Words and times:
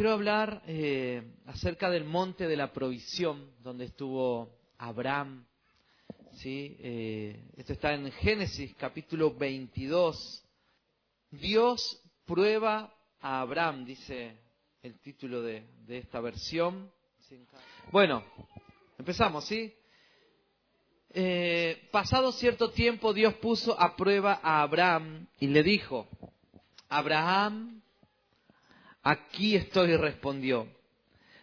quiero 0.00 0.14
hablar 0.14 0.62
eh, 0.66 1.22
acerca 1.44 1.90
del 1.90 2.04
monte 2.04 2.48
de 2.48 2.56
la 2.56 2.72
provisión, 2.72 3.52
donde 3.58 3.84
estuvo 3.84 4.56
Abraham. 4.78 5.44
¿sí? 6.36 6.74
Eh, 6.80 7.50
esto 7.58 7.74
está 7.74 7.92
en 7.92 8.10
Génesis 8.10 8.74
capítulo 8.76 9.34
22. 9.34 10.42
Dios 11.32 12.02
prueba 12.24 12.94
a 13.20 13.42
Abraham, 13.42 13.84
dice 13.84 14.38
el 14.82 14.98
título 15.00 15.42
de, 15.42 15.66
esta 15.86 16.18
versión. 16.20 16.90
Bueno, 17.92 18.24
empezamos, 18.98 19.44
¿sí? 19.44 19.70
Eh, 21.10 21.90
pasado 21.92 22.32
cierto 22.32 22.70
tiempo 22.70 23.12
Dios 23.12 23.34
puso 23.34 23.78
a 23.78 23.94
prueba 23.96 24.40
a 24.42 24.62
Abraham 24.62 25.26
y 25.38 25.48
le 25.48 25.62
dijo, 25.62 26.08
Abraham, 26.88 27.79
aquí 29.02 29.56
estoy, 29.56 29.96
respondió. 29.96 30.68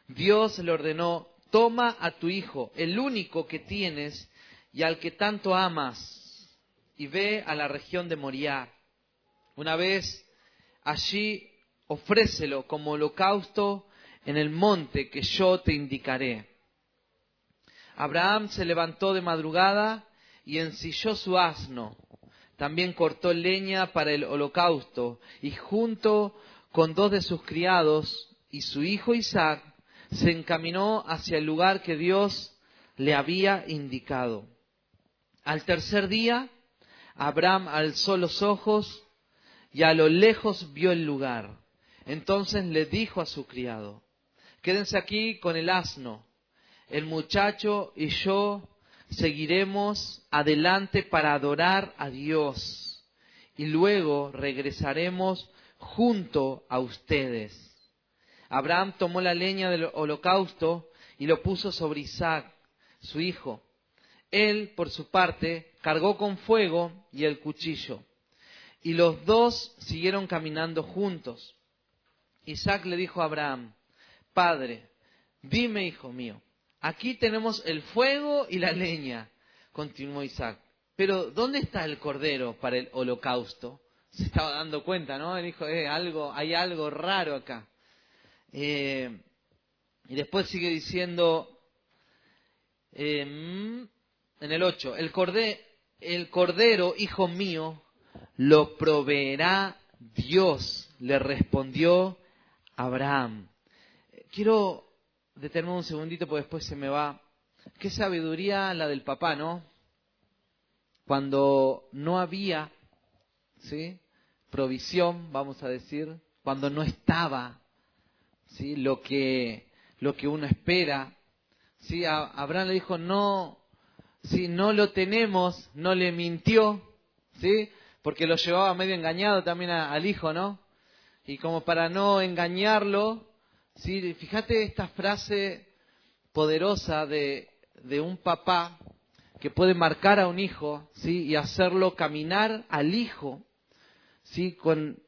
Dios 0.07 0.59
le 0.59 0.71
ordenó, 0.71 1.27
toma 1.51 1.97
a 1.99 2.11
tu 2.11 2.29
hijo, 2.29 2.71
el 2.75 2.97
único 2.97 3.47
que 3.47 3.59
tienes 3.59 4.29
y 4.71 4.83
al 4.83 4.99
que 4.99 5.11
tanto 5.11 5.55
amas, 5.55 5.97
y 6.97 7.07
ve 7.07 7.43
a 7.45 7.55
la 7.55 7.67
región 7.67 8.09
de 8.09 8.15
Moriah. 8.15 8.71
Una 9.55 9.75
vez 9.75 10.25
allí, 10.83 11.49
ofrécelo 11.87 12.67
como 12.67 12.91
holocausto 12.91 13.87
en 14.25 14.37
el 14.37 14.49
monte 14.49 15.09
que 15.09 15.21
yo 15.21 15.59
te 15.61 15.73
indicaré. 15.73 16.57
Abraham 17.95 18.49
se 18.49 18.65
levantó 18.65 19.13
de 19.13 19.21
madrugada 19.21 20.07
y 20.45 20.59
ensilló 20.59 21.15
su 21.15 21.37
asno. 21.37 21.95
También 22.55 22.93
cortó 22.93 23.33
leña 23.33 23.91
para 23.93 24.11
el 24.11 24.23
holocausto 24.23 25.19
y 25.41 25.51
junto 25.51 26.35
con 26.77 26.93
dos 26.93 27.09
de 27.09 27.23
sus 27.23 27.41
criados 27.41 28.37
y 28.51 28.61
su 28.61 28.83
hijo 28.83 29.15
Isaac 29.15 29.63
se 30.11 30.29
encaminó 30.29 31.03
hacia 31.07 31.39
el 31.39 31.43
lugar 31.43 31.81
que 31.81 31.97
Dios 31.97 32.55
le 32.97 33.15
había 33.15 33.65
indicado. 33.67 34.45
Al 35.43 35.63
tercer 35.63 36.07
día, 36.07 36.49
Abraham 37.15 37.67
alzó 37.67 38.15
los 38.15 38.43
ojos 38.43 39.03
y 39.73 39.81
a 39.81 39.95
lo 39.95 40.07
lejos 40.07 40.71
vio 40.73 40.91
el 40.91 41.03
lugar. 41.03 41.57
Entonces 42.05 42.63
le 42.63 42.85
dijo 42.85 43.21
a 43.21 43.25
su 43.25 43.47
criado, 43.47 44.03
quédense 44.61 44.99
aquí 44.99 45.39
con 45.39 45.57
el 45.57 45.71
asno 45.71 46.27
el 46.89 47.05
muchacho 47.05 47.91
y 47.95 48.09
yo 48.09 48.69
seguiremos 49.09 50.21
adelante 50.29 51.01
para 51.01 51.33
adorar 51.33 51.95
a 51.97 52.11
Dios 52.11 53.03
y 53.57 53.65
luego 53.65 54.31
regresaremos 54.31 55.49
junto 55.77 56.65
a 56.69 56.79
ustedes. 56.79 57.63
Abraham 58.49 58.93
tomó 58.97 59.21
la 59.21 59.33
leña 59.33 59.69
del 59.69 59.89
holocausto 59.93 60.89
y 61.17 61.25
lo 61.27 61.41
puso 61.41 61.71
sobre 61.71 62.01
Isaac, 62.01 62.51
su 62.99 63.19
hijo. 63.19 63.61
Él, 64.31 64.73
por 64.75 64.89
su 64.89 65.09
parte, 65.09 65.71
cargó 65.81 66.17
con 66.17 66.37
fuego 66.39 66.91
y 67.11 67.25
el 67.25 67.39
cuchillo. 67.39 68.01
Y 68.81 68.93
los 68.93 69.25
dos 69.25 69.75
siguieron 69.79 70.27
caminando 70.27 70.83
juntos. 70.83 71.55
Isaac 72.45 72.85
le 72.85 72.95
dijo 72.95 73.21
a 73.21 73.25
Abraham, 73.25 73.73
Padre, 74.33 74.89
dime, 75.41 75.85
hijo 75.85 76.11
mío, 76.11 76.41
Aquí 76.79 77.15
tenemos 77.15 77.63
el 77.65 77.81
fuego 77.81 78.45
y 78.49 78.59
la 78.59 78.71
leña, 78.71 79.29
continuó 79.71 80.23
Isaac. 80.23 80.59
Pero 80.95 81.31
¿dónde 81.31 81.59
está 81.59 81.85
el 81.85 81.99
cordero 81.99 82.53
para 82.59 82.77
el 82.77 82.89
holocausto? 82.91 83.81
Se 84.17 84.23
estaba 84.23 84.49
dando 84.49 84.83
cuenta, 84.83 85.19
¿no? 85.19 85.37
Él 85.37 85.45
dijo, 85.45 85.67
eh, 85.67 85.87
algo, 85.87 86.33
hay 86.33 86.55
algo 86.55 86.89
raro 86.89 87.35
acá. 87.35 87.67
Eh, 88.51 89.15
y 90.07 90.15
después 90.15 90.49
sigue 90.49 90.69
diciendo 90.69 91.59
em, 92.93 93.87
en 94.39 94.51
el 94.51 94.63
8, 94.63 94.95
el, 94.95 95.11
el 95.99 96.29
cordero, 96.31 96.95
hijo 96.97 97.27
mío, 97.27 97.83
lo 98.37 98.75
proveerá 98.75 99.77
Dios, 99.99 100.89
le 100.97 101.19
respondió 101.19 102.17
Abraham. 102.75 103.47
Quiero 104.31 104.83
detenerme 105.35 105.77
un 105.77 105.83
segundito 105.83 106.25
porque 106.25 106.41
después 106.41 106.65
se 106.65 106.75
me 106.75 106.89
va. 106.89 107.21
Qué 107.77 107.91
sabiduría 107.91 108.73
la 108.73 108.87
del 108.87 109.03
papá, 109.03 109.35
¿no? 109.35 109.63
Cuando 111.05 111.87
no 111.91 112.19
había, 112.19 112.71
¿sí? 113.59 113.99
Provisión, 114.49 115.31
vamos 115.31 115.61
a 115.63 115.69
decir, 115.69 116.19
cuando 116.43 116.69
no 116.69 116.83
estaba, 116.83 117.59
¿sí? 118.47 118.75
Lo 118.75 119.01
que, 119.01 119.67
lo 119.99 120.15
que 120.15 120.27
uno 120.27 120.45
espera, 120.45 121.15
¿sí? 121.79 122.05
Abraham 122.05 122.67
le 122.67 122.73
dijo, 122.75 122.97
no, 122.97 123.57
si 124.23 124.47
no 124.47 124.73
lo 124.73 124.91
tenemos, 124.91 125.69
no 125.73 125.95
le 125.95 126.11
mintió, 126.11 126.81
¿sí? 127.39 127.69
Porque 128.01 128.27
lo 128.27 128.35
llevaba 128.35 128.73
medio 128.73 128.95
engañado 128.95 129.43
también 129.43 129.71
al 129.71 130.05
hijo, 130.05 130.33
¿no? 130.33 130.59
Y 131.25 131.37
como 131.37 131.61
para 131.61 131.89
no 131.89 132.21
engañarlo, 132.21 133.27
Sí, 133.77 134.15
fíjate 134.15 134.63
esta 134.63 134.87
frase 134.87 135.67
poderosa 136.33 137.05
de, 137.05 137.47
de 137.83 138.01
un 138.01 138.17
papá 138.17 138.79
que 139.39 139.51
puede 139.51 139.75
marcar 139.75 140.19
a 140.19 140.27
un 140.27 140.39
hijo, 140.39 140.89
¿sí? 140.95 141.25
Y 141.25 141.35
hacerlo 141.35 141.95
caminar 141.95 142.65
al 142.69 142.95
hijo, 142.95 143.43
¿sí? 144.31 144.53
Con, 144.53 144.99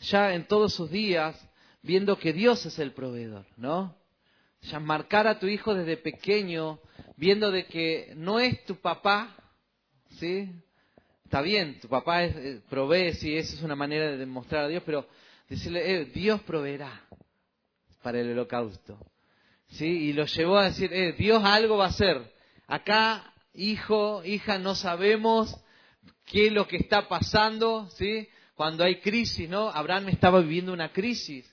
ya 0.00 0.34
en 0.34 0.46
todos 0.46 0.74
sus 0.74 0.90
días, 0.90 1.36
viendo 1.82 2.18
que 2.18 2.32
Dios 2.32 2.64
es 2.66 2.78
el 2.78 2.92
proveedor, 2.92 3.46
¿no? 3.56 3.96
Ya 4.62 4.80
marcar 4.80 5.26
a 5.26 5.38
tu 5.38 5.46
hijo 5.46 5.74
desde 5.74 5.96
pequeño, 5.96 6.80
viendo 7.16 7.50
de 7.50 7.66
que 7.66 8.12
no 8.16 8.40
es 8.40 8.64
tu 8.64 8.76
papá, 8.76 9.36
¿sí? 10.18 10.50
Está 11.24 11.42
bien, 11.42 11.78
tu 11.80 11.88
papá 11.88 12.24
es, 12.24 12.36
eh, 12.36 12.62
provee, 12.68 13.12
sí, 13.14 13.36
esa 13.36 13.54
es 13.54 13.62
una 13.62 13.76
manera 13.76 14.10
de 14.10 14.16
demostrar 14.16 14.64
a 14.64 14.68
Dios, 14.68 14.82
pero 14.84 15.06
decirle, 15.48 15.92
eh, 15.92 16.04
Dios 16.06 16.40
proveerá, 16.42 17.02
para 18.02 18.20
el 18.20 18.32
holocausto. 18.32 18.98
¿Sí? 19.68 19.84
Y 19.84 20.12
lo 20.14 20.24
llevó 20.24 20.56
a 20.56 20.64
decir, 20.64 20.90
eh, 20.92 21.12
Dios 21.12 21.44
algo 21.44 21.76
va 21.76 21.86
a 21.86 21.88
hacer. 21.88 22.32
Acá, 22.66 23.34
hijo, 23.52 24.24
hija, 24.24 24.58
no 24.58 24.74
sabemos 24.74 25.54
qué 26.24 26.46
es 26.46 26.52
lo 26.52 26.66
que 26.66 26.78
está 26.78 27.08
pasando, 27.08 27.88
¿sí? 27.96 28.26
Cuando 28.58 28.82
hay 28.82 28.96
crisis, 28.96 29.48
¿no? 29.48 29.70
Abraham 29.70 30.08
estaba 30.08 30.40
viviendo 30.40 30.72
una 30.72 30.92
crisis. 30.92 31.48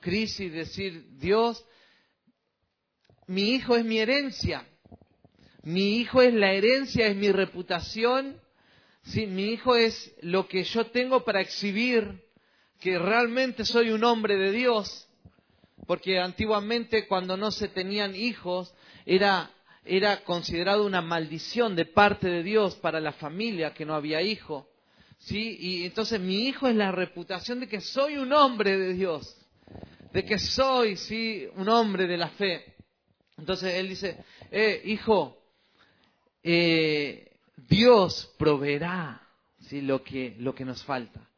Crisis, 0.00 0.52
decir, 0.52 1.06
Dios, 1.16 1.64
mi 3.26 3.54
hijo 3.54 3.74
es 3.74 3.86
mi 3.86 3.98
herencia. 3.98 4.68
Mi 5.62 5.96
hijo 5.96 6.20
es 6.20 6.34
la 6.34 6.52
herencia, 6.52 7.06
es 7.06 7.16
mi 7.16 7.32
reputación. 7.32 8.38
¿sí? 9.04 9.26
Mi 9.26 9.46
hijo 9.46 9.76
es 9.76 10.14
lo 10.20 10.46
que 10.46 10.62
yo 10.64 10.84
tengo 10.90 11.24
para 11.24 11.40
exhibir 11.40 12.22
que 12.80 12.98
realmente 12.98 13.64
soy 13.64 13.88
un 13.88 14.04
hombre 14.04 14.36
de 14.36 14.52
Dios 14.52 15.08
porque 15.86 16.18
antiguamente 16.18 17.06
cuando 17.06 17.38
no 17.38 17.50
se 17.50 17.68
tenían 17.68 18.14
hijos 18.14 18.74
era, 19.06 19.50
era 19.86 20.22
considerado 20.24 20.84
una 20.84 21.00
maldición 21.00 21.76
de 21.76 21.86
parte 21.86 22.28
de 22.28 22.42
Dios 22.42 22.74
para 22.74 23.00
la 23.00 23.12
familia 23.12 23.72
que 23.72 23.86
no 23.86 23.94
había 23.94 24.20
hijo. 24.20 24.68
¿Sí? 25.18 25.56
Y 25.60 25.86
entonces 25.86 26.20
mi 26.20 26.46
hijo 26.46 26.68
es 26.68 26.76
la 26.76 26.92
reputación 26.92 27.60
de 27.60 27.68
que 27.68 27.80
soy 27.80 28.16
un 28.16 28.32
hombre 28.32 28.78
de 28.78 28.94
Dios, 28.94 29.36
de 30.12 30.24
que 30.24 30.38
soy 30.38 30.96
¿sí? 30.96 31.46
un 31.56 31.68
hombre 31.68 32.06
de 32.06 32.16
la 32.16 32.28
fe. 32.30 32.76
Entonces 33.36 33.74
él 33.74 33.88
dice, 33.88 34.16
eh, 34.50 34.82
hijo, 34.84 35.42
eh, 36.42 37.32
Dios 37.56 38.34
proveerá 38.38 39.20
¿sí? 39.68 39.80
lo, 39.80 40.02
que, 40.02 40.36
lo 40.38 40.54
que 40.54 40.64
nos 40.64 40.82
falta. 40.84 41.28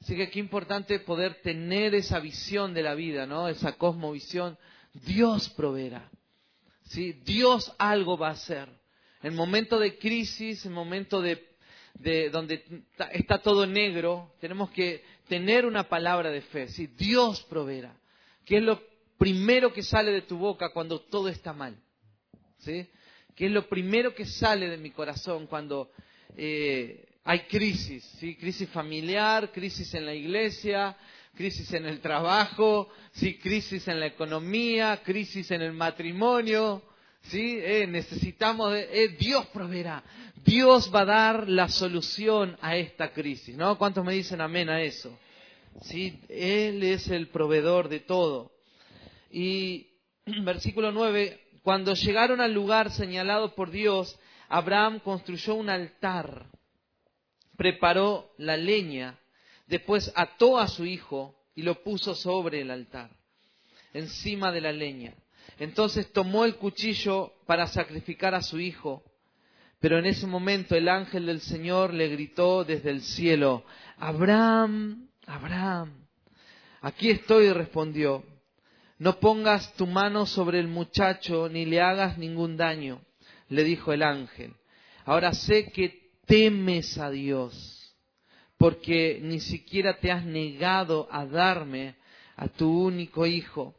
Así 0.00 0.16
que 0.16 0.30
qué 0.30 0.38
importante 0.38 1.00
poder 1.00 1.42
tener 1.42 1.94
esa 1.94 2.20
visión 2.20 2.72
de 2.72 2.82
la 2.82 2.94
vida, 2.94 3.26
¿no? 3.26 3.48
Esa 3.48 3.72
cosmovisión. 3.72 4.56
Dios 4.92 5.50
proveerá. 5.50 6.08
¿sí? 6.84 7.12
Dios 7.24 7.74
algo 7.78 8.16
va 8.16 8.28
a 8.28 8.32
hacer. 8.32 8.68
En 9.22 9.34
momento 9.34 9.78
de 9.78 9.98
crisis, 9.98 10.64
en 10.64 10.72
momento 10.72 11.20
de, 11.20 11.47
de 11.98 12.30
donde 12.30 12.64
está 13.12 13.38
todo 13.38 13.66
negro, 13.66 14.32
tenemos 14.40 14.70
que 14.70 15.02
tener 15.28 15.66
una 15.66 15.88
palabra 15.88 16.30
de 16.30 16.40
fe. 16.42 16.68
¿sí? 16.68 16.86
Dios 16.86 17.42
proveerá. 17.44 17.94
¿Qué 18.44 18.58
es 18.58 18.62
lo 18.62 18.80
primero 19.18 19.72
que 19.72 19.82
sale 19.82 20.12
de 20.12 20.22
tu 20.22 20.38
boca 20.38 20.70
cuando 20.70 21.00
todo 21.00 21.28
está 21.28 21.52
mal? 21.52 21.76
¿Sí? 22.58 22.86
¿Qué 23.34 23.46
es 23.46 23.52
lo 23.52 23.68
primero 23.68 24.14
que 24.14 24.24
sale 24.24 24.68
de 24.68 24.78
mi 24.78 24.90
corazón 24.90 25.46
cuando 25.46 25.90
eh, 26.36 27.04
hay 27.24 27.40
crisis, 27.40 28.04
¿sí? 28.18 28.36
crisis 28.36 28.68
familiar, 28.70 29.52
crisis 29.52 29.92
en 29.94 30.06
la 30.06 30.14
iglesia, 30.14 30.96
crisis 31.34 31.72
en 31.74 31.86
el 31.86 32.00
trabajo, 32.00 32.88
¿sí? 33.12 33.38
crisis 33.38 33.86
en 33.86 34.00
la 34.00 34.06
economía, 34.06 35.00
crisis 35.04 35.50
en 35.50 35.62
el 35.62 35.72
matrimonio. 35.72 36.82
¿Sí? 37.22 37.58
Eh, 37.60 37.86
necesitamos, 37.86 38.74
eh, 38.74 39.16
Dios 39.18 39.46
proveerá, 39.46 40.02
Dios 40.44 40.90
va 40.94 41.00
a 41.00 41.04
dar 41.04 41.48
la 41.48 41.68
solución 41.68 42.56
a 42.60 42.76
esta 42.76 43.12
crisis. 43.12 43.56
¿no? 43.56 43.76
¿Cuántos 43.78 44.04
me 44.04 44.14
dicen 44.14 44.40
amén 44.40 44.68
a 44.68 44.80
eso? 44.80 45.18
¿Sí? 45.82 46.20
Él 46.28 46.82
es 46.82 47.08
el 47.08 47.28
proveedor 47.28 47.88
de 47.88 48.00
todo. 48.00 48.52
Y 49.30 49.88
versículo 50.42 50.92
9, 50.92 51.40
cuando 51.62 51.94
llegaron 51.94 52.40
al 52.40 52.52
lugar 52.52 52.90
señalado 52.90 53.54
por 53.54 53.70
Dios, 53.70 54.18
Abraham 54.48 55.00
construyó 55.00 55.54
un 55.54 55.68
altar, 55.68 56.46
preparó 57.56 58.32
la 58.38 58.56
leña, 58.56 59.18
después 59.66 60.10
ató 60.16 60.58
a 60.58 60.68
su 60.68 60.86
hijo 60.86 61.34
y 61.54 61.62
lo 61.62 61.82
puso 61.82 62.14
sobre 62.14 62.62
el 62.62 62.70
altar, 62.70 63.10
encima 63.92 64.50
de 64.52 64.60
la 64.60 64.72
leña. 64.72 65.14
Entonces 65.58 66.12
tomó 66.12 66.44
el 66.44 66.56
cuchillo 66.56 67.32
para 67.46 67.66
sacrificar 67.66 68.34
a 68.34 68.42
su 68.42 68.60
hijo, 68.60 69.02
pero 69.80 69.98
en 69.98 70.06
ese 70.06 70.26
momento 70.26 70.74
el 70.74 70.88
ángel 70.88 71.26
del 71.26 71.40
Señor 71.40 71.94
le 71.94 72.08
gritó 72.08 72.64
desde 72.64 72.90
el 72.90 73.02
cielo, 73.02 73.64
Abraham, 73.96 75.08
Abraham. 75.26 76.06
Aquí 76.80 77.10
estoy, 77.10 77.52
respondió. 77.52 78.24
No 78.98 79.20
pongas 79.20 79.74
tu 79.74 79.86
mano 79.86 80.26
sobre 80.26 80.58
el 80.58 80.68
muchacho 80.68 81.48
ni 81.48 81.64
le 81.64 81.80
hagas 81.80 82.18
ningún 82.18 82.56
daño, 82.56 83.00
le 83.48 83.62
dijo 83.64 83.92
el 83.92 84.02
ángel. 84.02 84.54
Ahora 85.04 85.32
sé 85.32 85.70
que 85.70 86.10
temes 86.26 86.98
a 86.98 87.10
Dios, 87.10 87.96
porque 88.56 89.20
ni 89.22 89.40
siquiera 89.40 89.98
te 89.98 90.10
has 90.10 90.24
negado 90.24 91.08
a 91.10 91.24
darme 91.26 91.94
a 92.36 92.48
tu 92.48 92.86
único 92.86 93.24
hijo. 93.26 93.74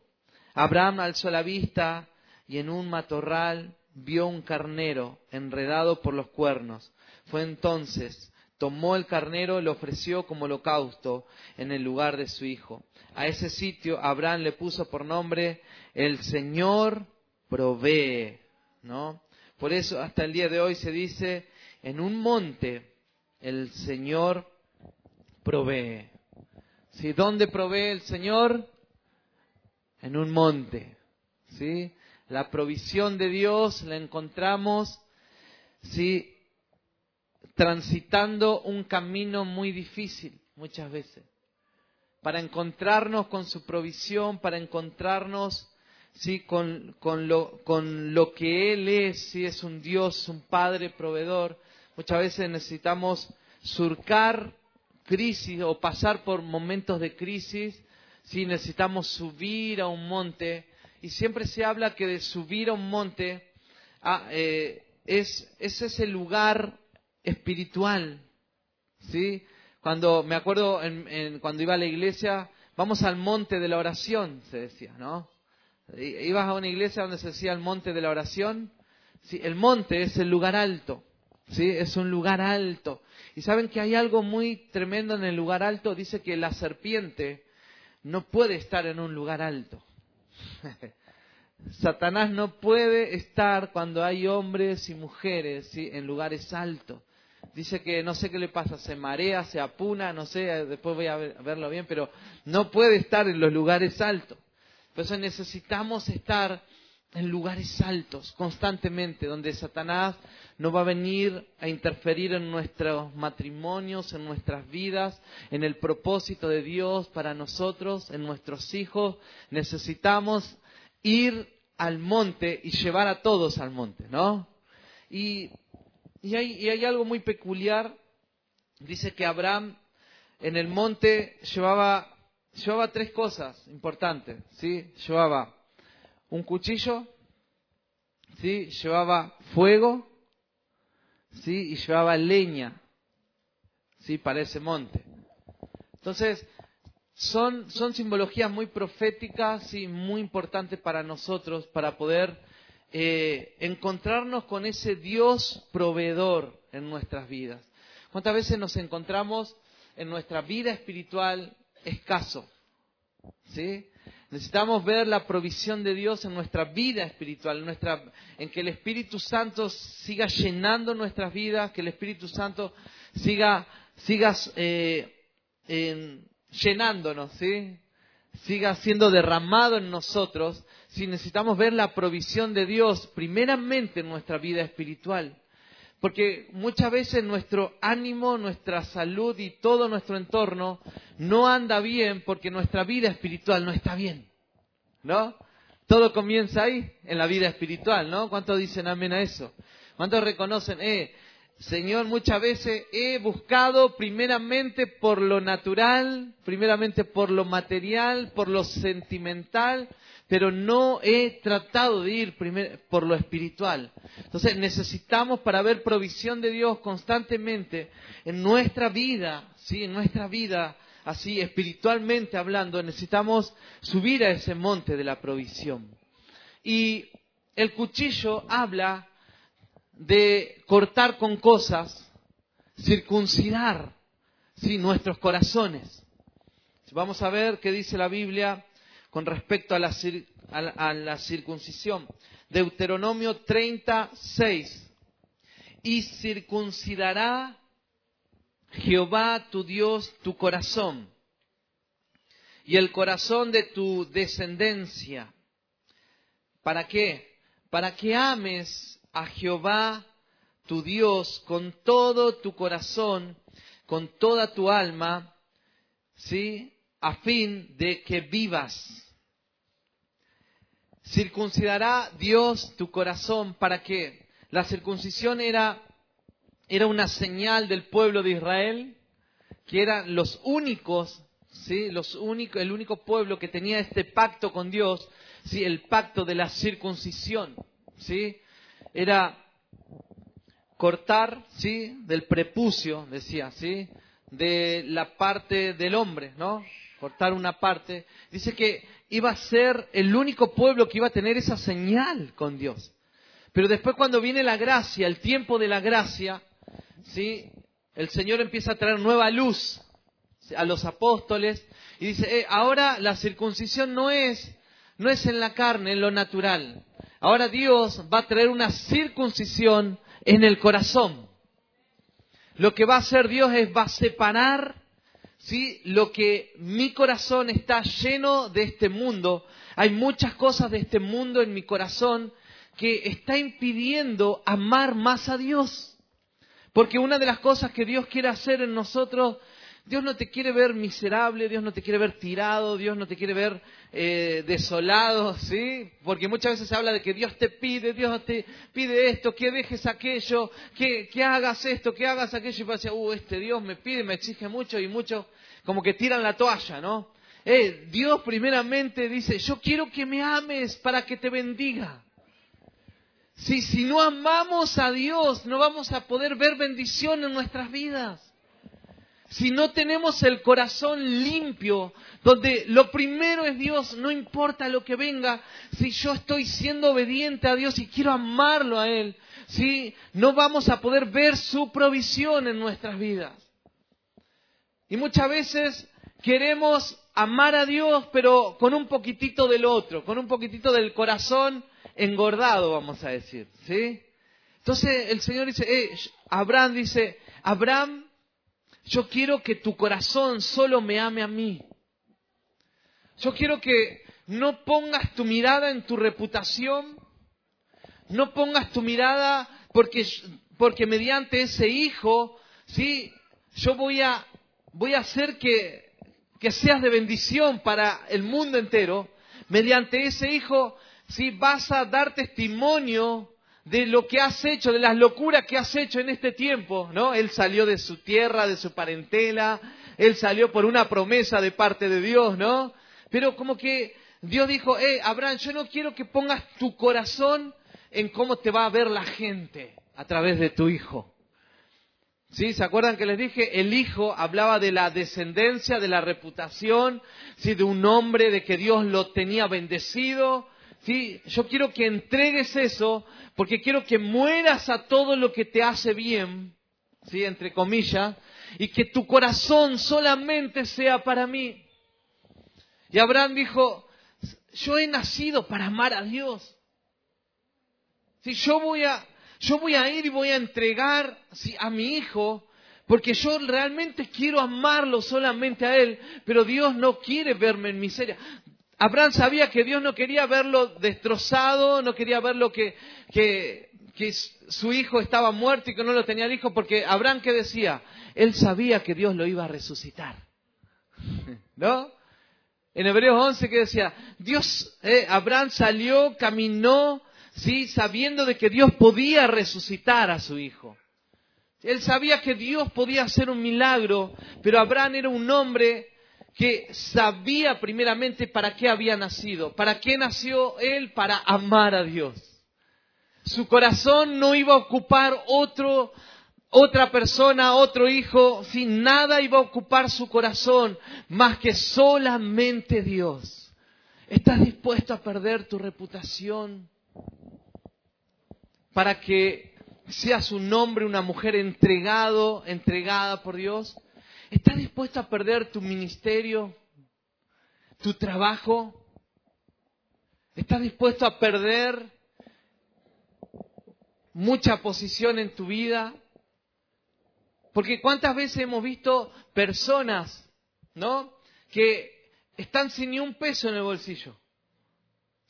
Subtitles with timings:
[0.59, 2.09] Abraham alzó la vista
[2.45, 6.91] y en un matorral vio un carnero enredado por los cuernos.
[7.27, 11.25] Fue entonces, tomó el carnero y lo ofreció como holocausto
[11.55, 12.83] en el lugar de su hijo.
[13.15, 15.61] A ese sitio Abraham le puso por nombre
[15.93, 17.05] el Señor
[17.47, 18.37] provee,
[18.83, 19.23] ¿no?
[19.57, 21.47] Por eso hasta el día de hoy se dice,
[21.81, 22.95] en un monte
[23.39, 24.45] el Señor
[25.41, 26.09] provee.
[26.91, 27.13] ¿Sí?
[27.13, 28.67] ¿Dónde provee el Señor?
[30.01, 30.95] En un monte.
[31.49, 31.91] ¿Sí?
[32.29, 34.99] La provisión de Dios la encontramos
[35.81, 36.35] ¿sí?
[37.55, 41.23] transitando un camino muy difícil muchas veces.
[42.21, 45.67] Para encontrarnos con su provisión, para encontrarnos
[46.13, 46.41] ¿sí?
[46.41, 51.57] con, con, lo, con lo que Él es, si es un Dios, un Padre proveedor.
[51.95, 53.27] Muchas veces necesitamos
[53.61, 54.53] surcar
[55.05, 57.81] crisis o pasar por momentos de crisis,
[58.29, 60.65] si necesitamos subir a un monte
[61.01, 63.43] y siempre se habla que de subir a un monte
[64.03, 66.77] ah, eh, es, es, ese lugar
[67.23, 68.21] espiritual.
[68.99, 69.43] ¿sí?
[69.81, 74.41] Cuando me acuerdo en, cuando iba a la iglesia, vamos al monte de la oración,
[74.51, 75.27] se decía, ¿no?
[75.97, 78.71] Ibas a una iglesia donde se decía el monte de la oración.
[79.23, 81.03] Sí, el monte es el lugar alto.
[81.47, 81.67] ¿sí?
[81.67, 83.01] Es un lugar alto.
[83.35, 85.95] Y saben que hay algo muy tremendo en el lugar alto.
[85.95, 87.48] Dice que la serpiente
[88.03, 89.81] no puede estar en un lugar alto.
[91.71, 97.01] Satanás no puede estar cuando hay hombres y mujeres en lugares altos.
[97.53, 101.07] Dice que no sé qué le pasa, se marea, se apuna, no sé, después voy
[101.07, 102.09] a verlo bien, pero
[102.45, 104.37] no puede estar en los lugares altos.
[104.93, 106.61] Por eso necesitamos estar
[107.13, 110.15] en lugares altos constantemente, donde Satanás
[110.57, 115.19] no va a venir a interferir en nuestros matrimonios, en nuestras vidas,
[115.49, 119.15] en el propósito de Dios para nosotros, en nuestros hijos.
[119.49, 120.57] Necesitamos
[121.01, 121.47] ir
[121.77, 124.47] al monte y llevar a todos al monte, ¿no?
[125.09, 125.49] Y,
[126.23, 127.95] hay, hay algo muy peculiar.
[128.79, 129.75] Dice que Abraham
[130.39, 132.07] en el monte llevaba,
[132.53, 134.93] llevaba tres cosas importantes, ¿sí?
[135.07, 135.58] Llevaba
[136.29, 137.05] un cuchillo,
[138.39, 138.65] ¿sí?
[138.65, 140.07] llevaba fuego
[141.43, 141.71] ¿sí?
[141.71, 142.81] y llevaba leña
[143.99, 144.17] ¿sí?
[144.17, 145.03] para ese monte.
[145.93, 146.45] Entonces,
[147.13, 152.39] son, son simbologías muy proféticas y muy importantes para nosotros para poder
[152.93, 157.61] eh, encontrarnos con ese Dios proveedor en nuestras vidas.
[158.11, 159.55] ¿Cuántas veces nos encontramos
[159.95, 162.49] en nuestra vida espiritual escaso?
[163.49, 163.88] ¿Sí?
[164.31, 168.03] Necesitamos ver la provisión de Dios en nuestra vida espiritual, en, nuestra,
[168.37, 172.71] en que el Espíritu Santo siga llenando nuestras vidas, que el Espíritu Santo
[173.15, 175.15] siga, siga eh,
[176.51, 177.75] llenándonos, ¿sí?
[178.43, 184.37] siga siendo derramado en nosotros, si necesitamos ver la provisión de Dios primeramente en nuestra
[184.37, 185.35] vida espiritual.
[185.99, 190.79] Porque muchas veces nuestro ánimo, nuestra salud y todo nuestro entorno
[191.17, 194.29] no anda bien porque nuestra vida espiritual no está bien.
[195.03, 195.35] ¿No?
[195.87, 198.29] Todo comienza ahí, en la vida espiritual, ¿no?
[198.29, 199.53] ¿Cuántos dicen amén a eso?
[199.97, 201.11] ¿Cuántos reconocen, eh,
[201.59, 208.63] Señor, muchas veces he buscado primeramente por lo natural, primeramente por lo material, por lo
[208.63, 209.89] sentimental,
[210.29, 212.37] pero no he tratado de ir
[212.87, 213.91] por lo espiritual.
[214.23, 217.89] Entonces necesitamos para ver provisión de Dios constantemente
[218.23, 224.95] en nuestra vida, sí, en nuestra vida, así espiritualmente hablando, necesitamos subir a ese monte
[224.95, 225.89] de la provisión.
[226.63, 227.09] Y
[227.55, 229.07] el cuchillo habla
[229.93, 232.07] de cortar con cosas,
[232.79, 233.95] circuncidar,
[234.57, 236.05] sí, nuestros corazones.
[236.91, 238.63] Vamos a ver qué dice la Biblia
[239.09, 242.07] con respecto a la, circuncisión.
[242.49, 244.91] Deuteronomio 36.
[245.83, 247.57] Y circuncidará
[248.71, 251.09] Jehová tu Dios tu corazón
[252.65, 255.33] y el corazón de tu descendencia
[256.63, 257.39] ¿Para qué?
[257.69, 260.05] Para que ames a Jehová
[260.67, 263.35] tu Dios con todo tu corazón,
[263.85, 265.35] con toda tu alma,
[266.15, 266.71] ¿sí?
[267.01, 269.05] A fin de que vivas.
[271.05, 275.81] Circuncidará Dios tu corazón para que la circuncisión era,
[276.67, 278.97] era una señal del pueblo de Israel,
[279.65, 281.89] que eran los únicos, ¿sí?
[281.89, 285.07] los únicos, el único pueblo que tenía este pacto con Dios,
[285.45, 285.63] ¿sí?
[285.63, 287.55] el pacto de la circuncisión.
[287.97, 288.37] ¿sí?
[288.93, 289.37] Era
[290.79, 291.97] cortar, ¿sí?
[292.05, 293.87] Del prepucio, decía, ¿sí?
[294.31, 296.63] De la parte del hombre, ¿no?
[296.99, 298.05] Cortar una parte.
[298.31, 302.57] Dice que iba a ser el único pueblo que iba a tener esa señal con
[302.57, 302.91] Dios.
[303.53, 306.41] Pero después cuando viene la gracia, el tiempo de la gracia,
[307.03, 307.51] ¿sí?
[307.95, 309.81] El Señor empieza a traer nueva luz
[310.55, 311.65] a los apóstoles
[311.99, 314.55] y dice, eh, ahora la circuncisión no es,
[314.97, 316.85] no es en la carne, en lo natural.
[317.19, 321.27] Ahora Dios va a traer una circuncisión en el corazón.
[322.55, 324.78] Lo que va a hacer Dios es va a separar
[325.39, 325.81] ¿sí?
[325.85, 329.45] lo que mi corazón está lleno de este mundo.
[329.75, 332.31] Hay muchas cosas de este mundo en mi corazón
[332.77, 335.97] que está impidiendo amar más a Dios.
[336.71, 339.37] Porque una de las cosas que Dios quiere hacer en nosotros
[339.89, 343.15] Dios no te quiere ver miserable, Dios no te quiere ver tirado, Dios no te
[343.15, 343.59] quiere ver
[343.91, 345.89] eh, desolado, ¿sí?
[346.03, 349.49] Porque muchas veces se habla de que Dios te pide, Dios te pide esto, que
[349.49, 354.03] dejes aquello, que, hagas esto, que hagas aquello, y parece, uh, este Dios me pide,
[354.03, 355.25] me exige mucho y mucho,
[355.65, 357.11] como que tiran la toalla, ¿no?
[357.43, 362.03] Eh, Dios primeramente dice, yo quiero que me ames para que te bendiga.
[363.33, 368.28] Si, si no amamos a Dios, no vamos a poder ver bendición en nuestras vidas
[369.29, 371.93] si no tenemos el corazón limpio,
[372.23, 375.41] donde lo primero es Dios, no importa lo que venga,
[375.77, 379.15] si yo estoy siendo obediente a Dios y quiero amarlo a Él,
[379.47, 383.33] si no vamos a poder ver su provisión en nuestras vidas.
[384.89, 385.87] Y muchas veces
[386.23, 391.63] queremos amar a Dios, pero con un poquitito del otro, con un poquitito del corazón
[391.95, 394.01] engordado, vamos a decir, ¿sí?
[394.57, 395.91] Entonces el Señor dice, eh,
[396.29, 398.08] Abraham dice, Abraham
[398.89, 401.61] yo quiero que tu corazón solo me ame a mí.
[403.19, 406.97] Yo quiero que no pongas tu mirada en tu reputación,
[408.09, 410.05] no pongas tu mirada porque,
[410.57, 413.13] porque mediante ese hijo, ¿sí?
[413.55, 414.25] Yo voy a,
[414.73, 415.91] voy a hacer que,
[416.39, 419.07] que seas de bendición para el mundo entero.
[419.49, 420.75] Mediante ese hijo,
[421.07, 421.29] ¿sí?
[421.31, 423.35] Vas a dar testimonio
[423.69, 427.13] de lo que has hecho, de las locuras que has hecho en este tiempo, ¿no?
[427.13, 429.59] Él salió de su tierra, de su parentela,
[429.95, 432.73] él salió por una promesa de parte de Dios, ¿no?
[433.11, 437.53] Pero como que Dios dijo, eh, Abraham, yo no quiero que pongas tu corazón
[437.91, 441.13] en cómo te va a ver la gente a través de tu hijo.
[442.31, 442.53] ¿Sí?
[442.53, 443.59] ¿Se acuerdan que les dije?
[443.59, 447.03] El hijo hablaba de la descendencia, de la reputación,
[447.37, 447.53] ¿sí?
[447.53, 450.47] De un hombre, de que Dios lo tenía bendecido,
[450.81, 451.21] ¿sí?
[451.25, 453.05] Yo quiero que entregues eso
[453.35, 456.55] porque quiero que mueras a todo lo que te hace bien,
[457.03, 457.23] ¿sí?
[457.23, 458.15] Entre comillas,
[458.57, 461.65] y que tu corazón solamente sea para mí.
[462.91, 463.87] Y Abraham dijo,
[464.53, 466.57] yo he nacido para amar a Dios.
[468.21, 469.05] Si yo voy a,
[469.39, 471.17] yo voy a ir y voy a entregar
[471.59, 472.45] a mi hijo,
[472.87, 478.17] porque yo realmente quiero amarlo solamente a Él, pero Dios no quiere verme en miseria.
[478.79, 482.75] Abraham sabía que Dios no quería verlo destrozado, no quería verlo que,
[483.11, 487.19] que, que su hijo estaba muerto y que no lo tenía el hijo, porque Abraham
[487.19, 487.81] que decía,
[488.15, 490.15] él sabía que Dios lo iba a resucitar.
[491.57, 491.91] ¿No?
[492.73, 498.73] En Hebreos 11 que decía, Dios, eh, Abraham salió, caminó, sí, sabiendo de que Dios
[498.75, 500.77] podía resucitar a su hijo.
[501.61, 505.87] Él sabía que Dios podía hacer un milagro, pero Abraham era un hombre
[506.39, 509.53] que sabía primeramente para qué había nacido.
[509.57, 510.93] ¿Para qué nació él?
[510.93, 512.13] Para amar a Dios.
[513.25, 515.91] Su corazón no iba a ocupar otro,
[516.49, 520.79] otra persona, otro hijo, sin nada iba a ocupar su corazón
[521.09, 523.53] más que solamente Dios.
[524.07, 526.69] ¿Estás dispuesto a perder tu reputación
[528.71, 529.55] para que
[529.89, 533.75] seas un hombre, una mujer entregado, entregada por Dios?
[534.29, 536.55] ¿Estás dispuesto a perder tu ministerio,
[537.81, 538.85] tu trabajo?
[540.35, 541.91] ¿Estás dispuesto a perder
[544.13, 545.95] mucha posición en tu vida?
[547.53, 550.29] Porque cuántas veces hemos visto personas,
[550.75, 551.11] ¿no?
[551.49, 554.15] Que están sin ni un peso en el bolsillo.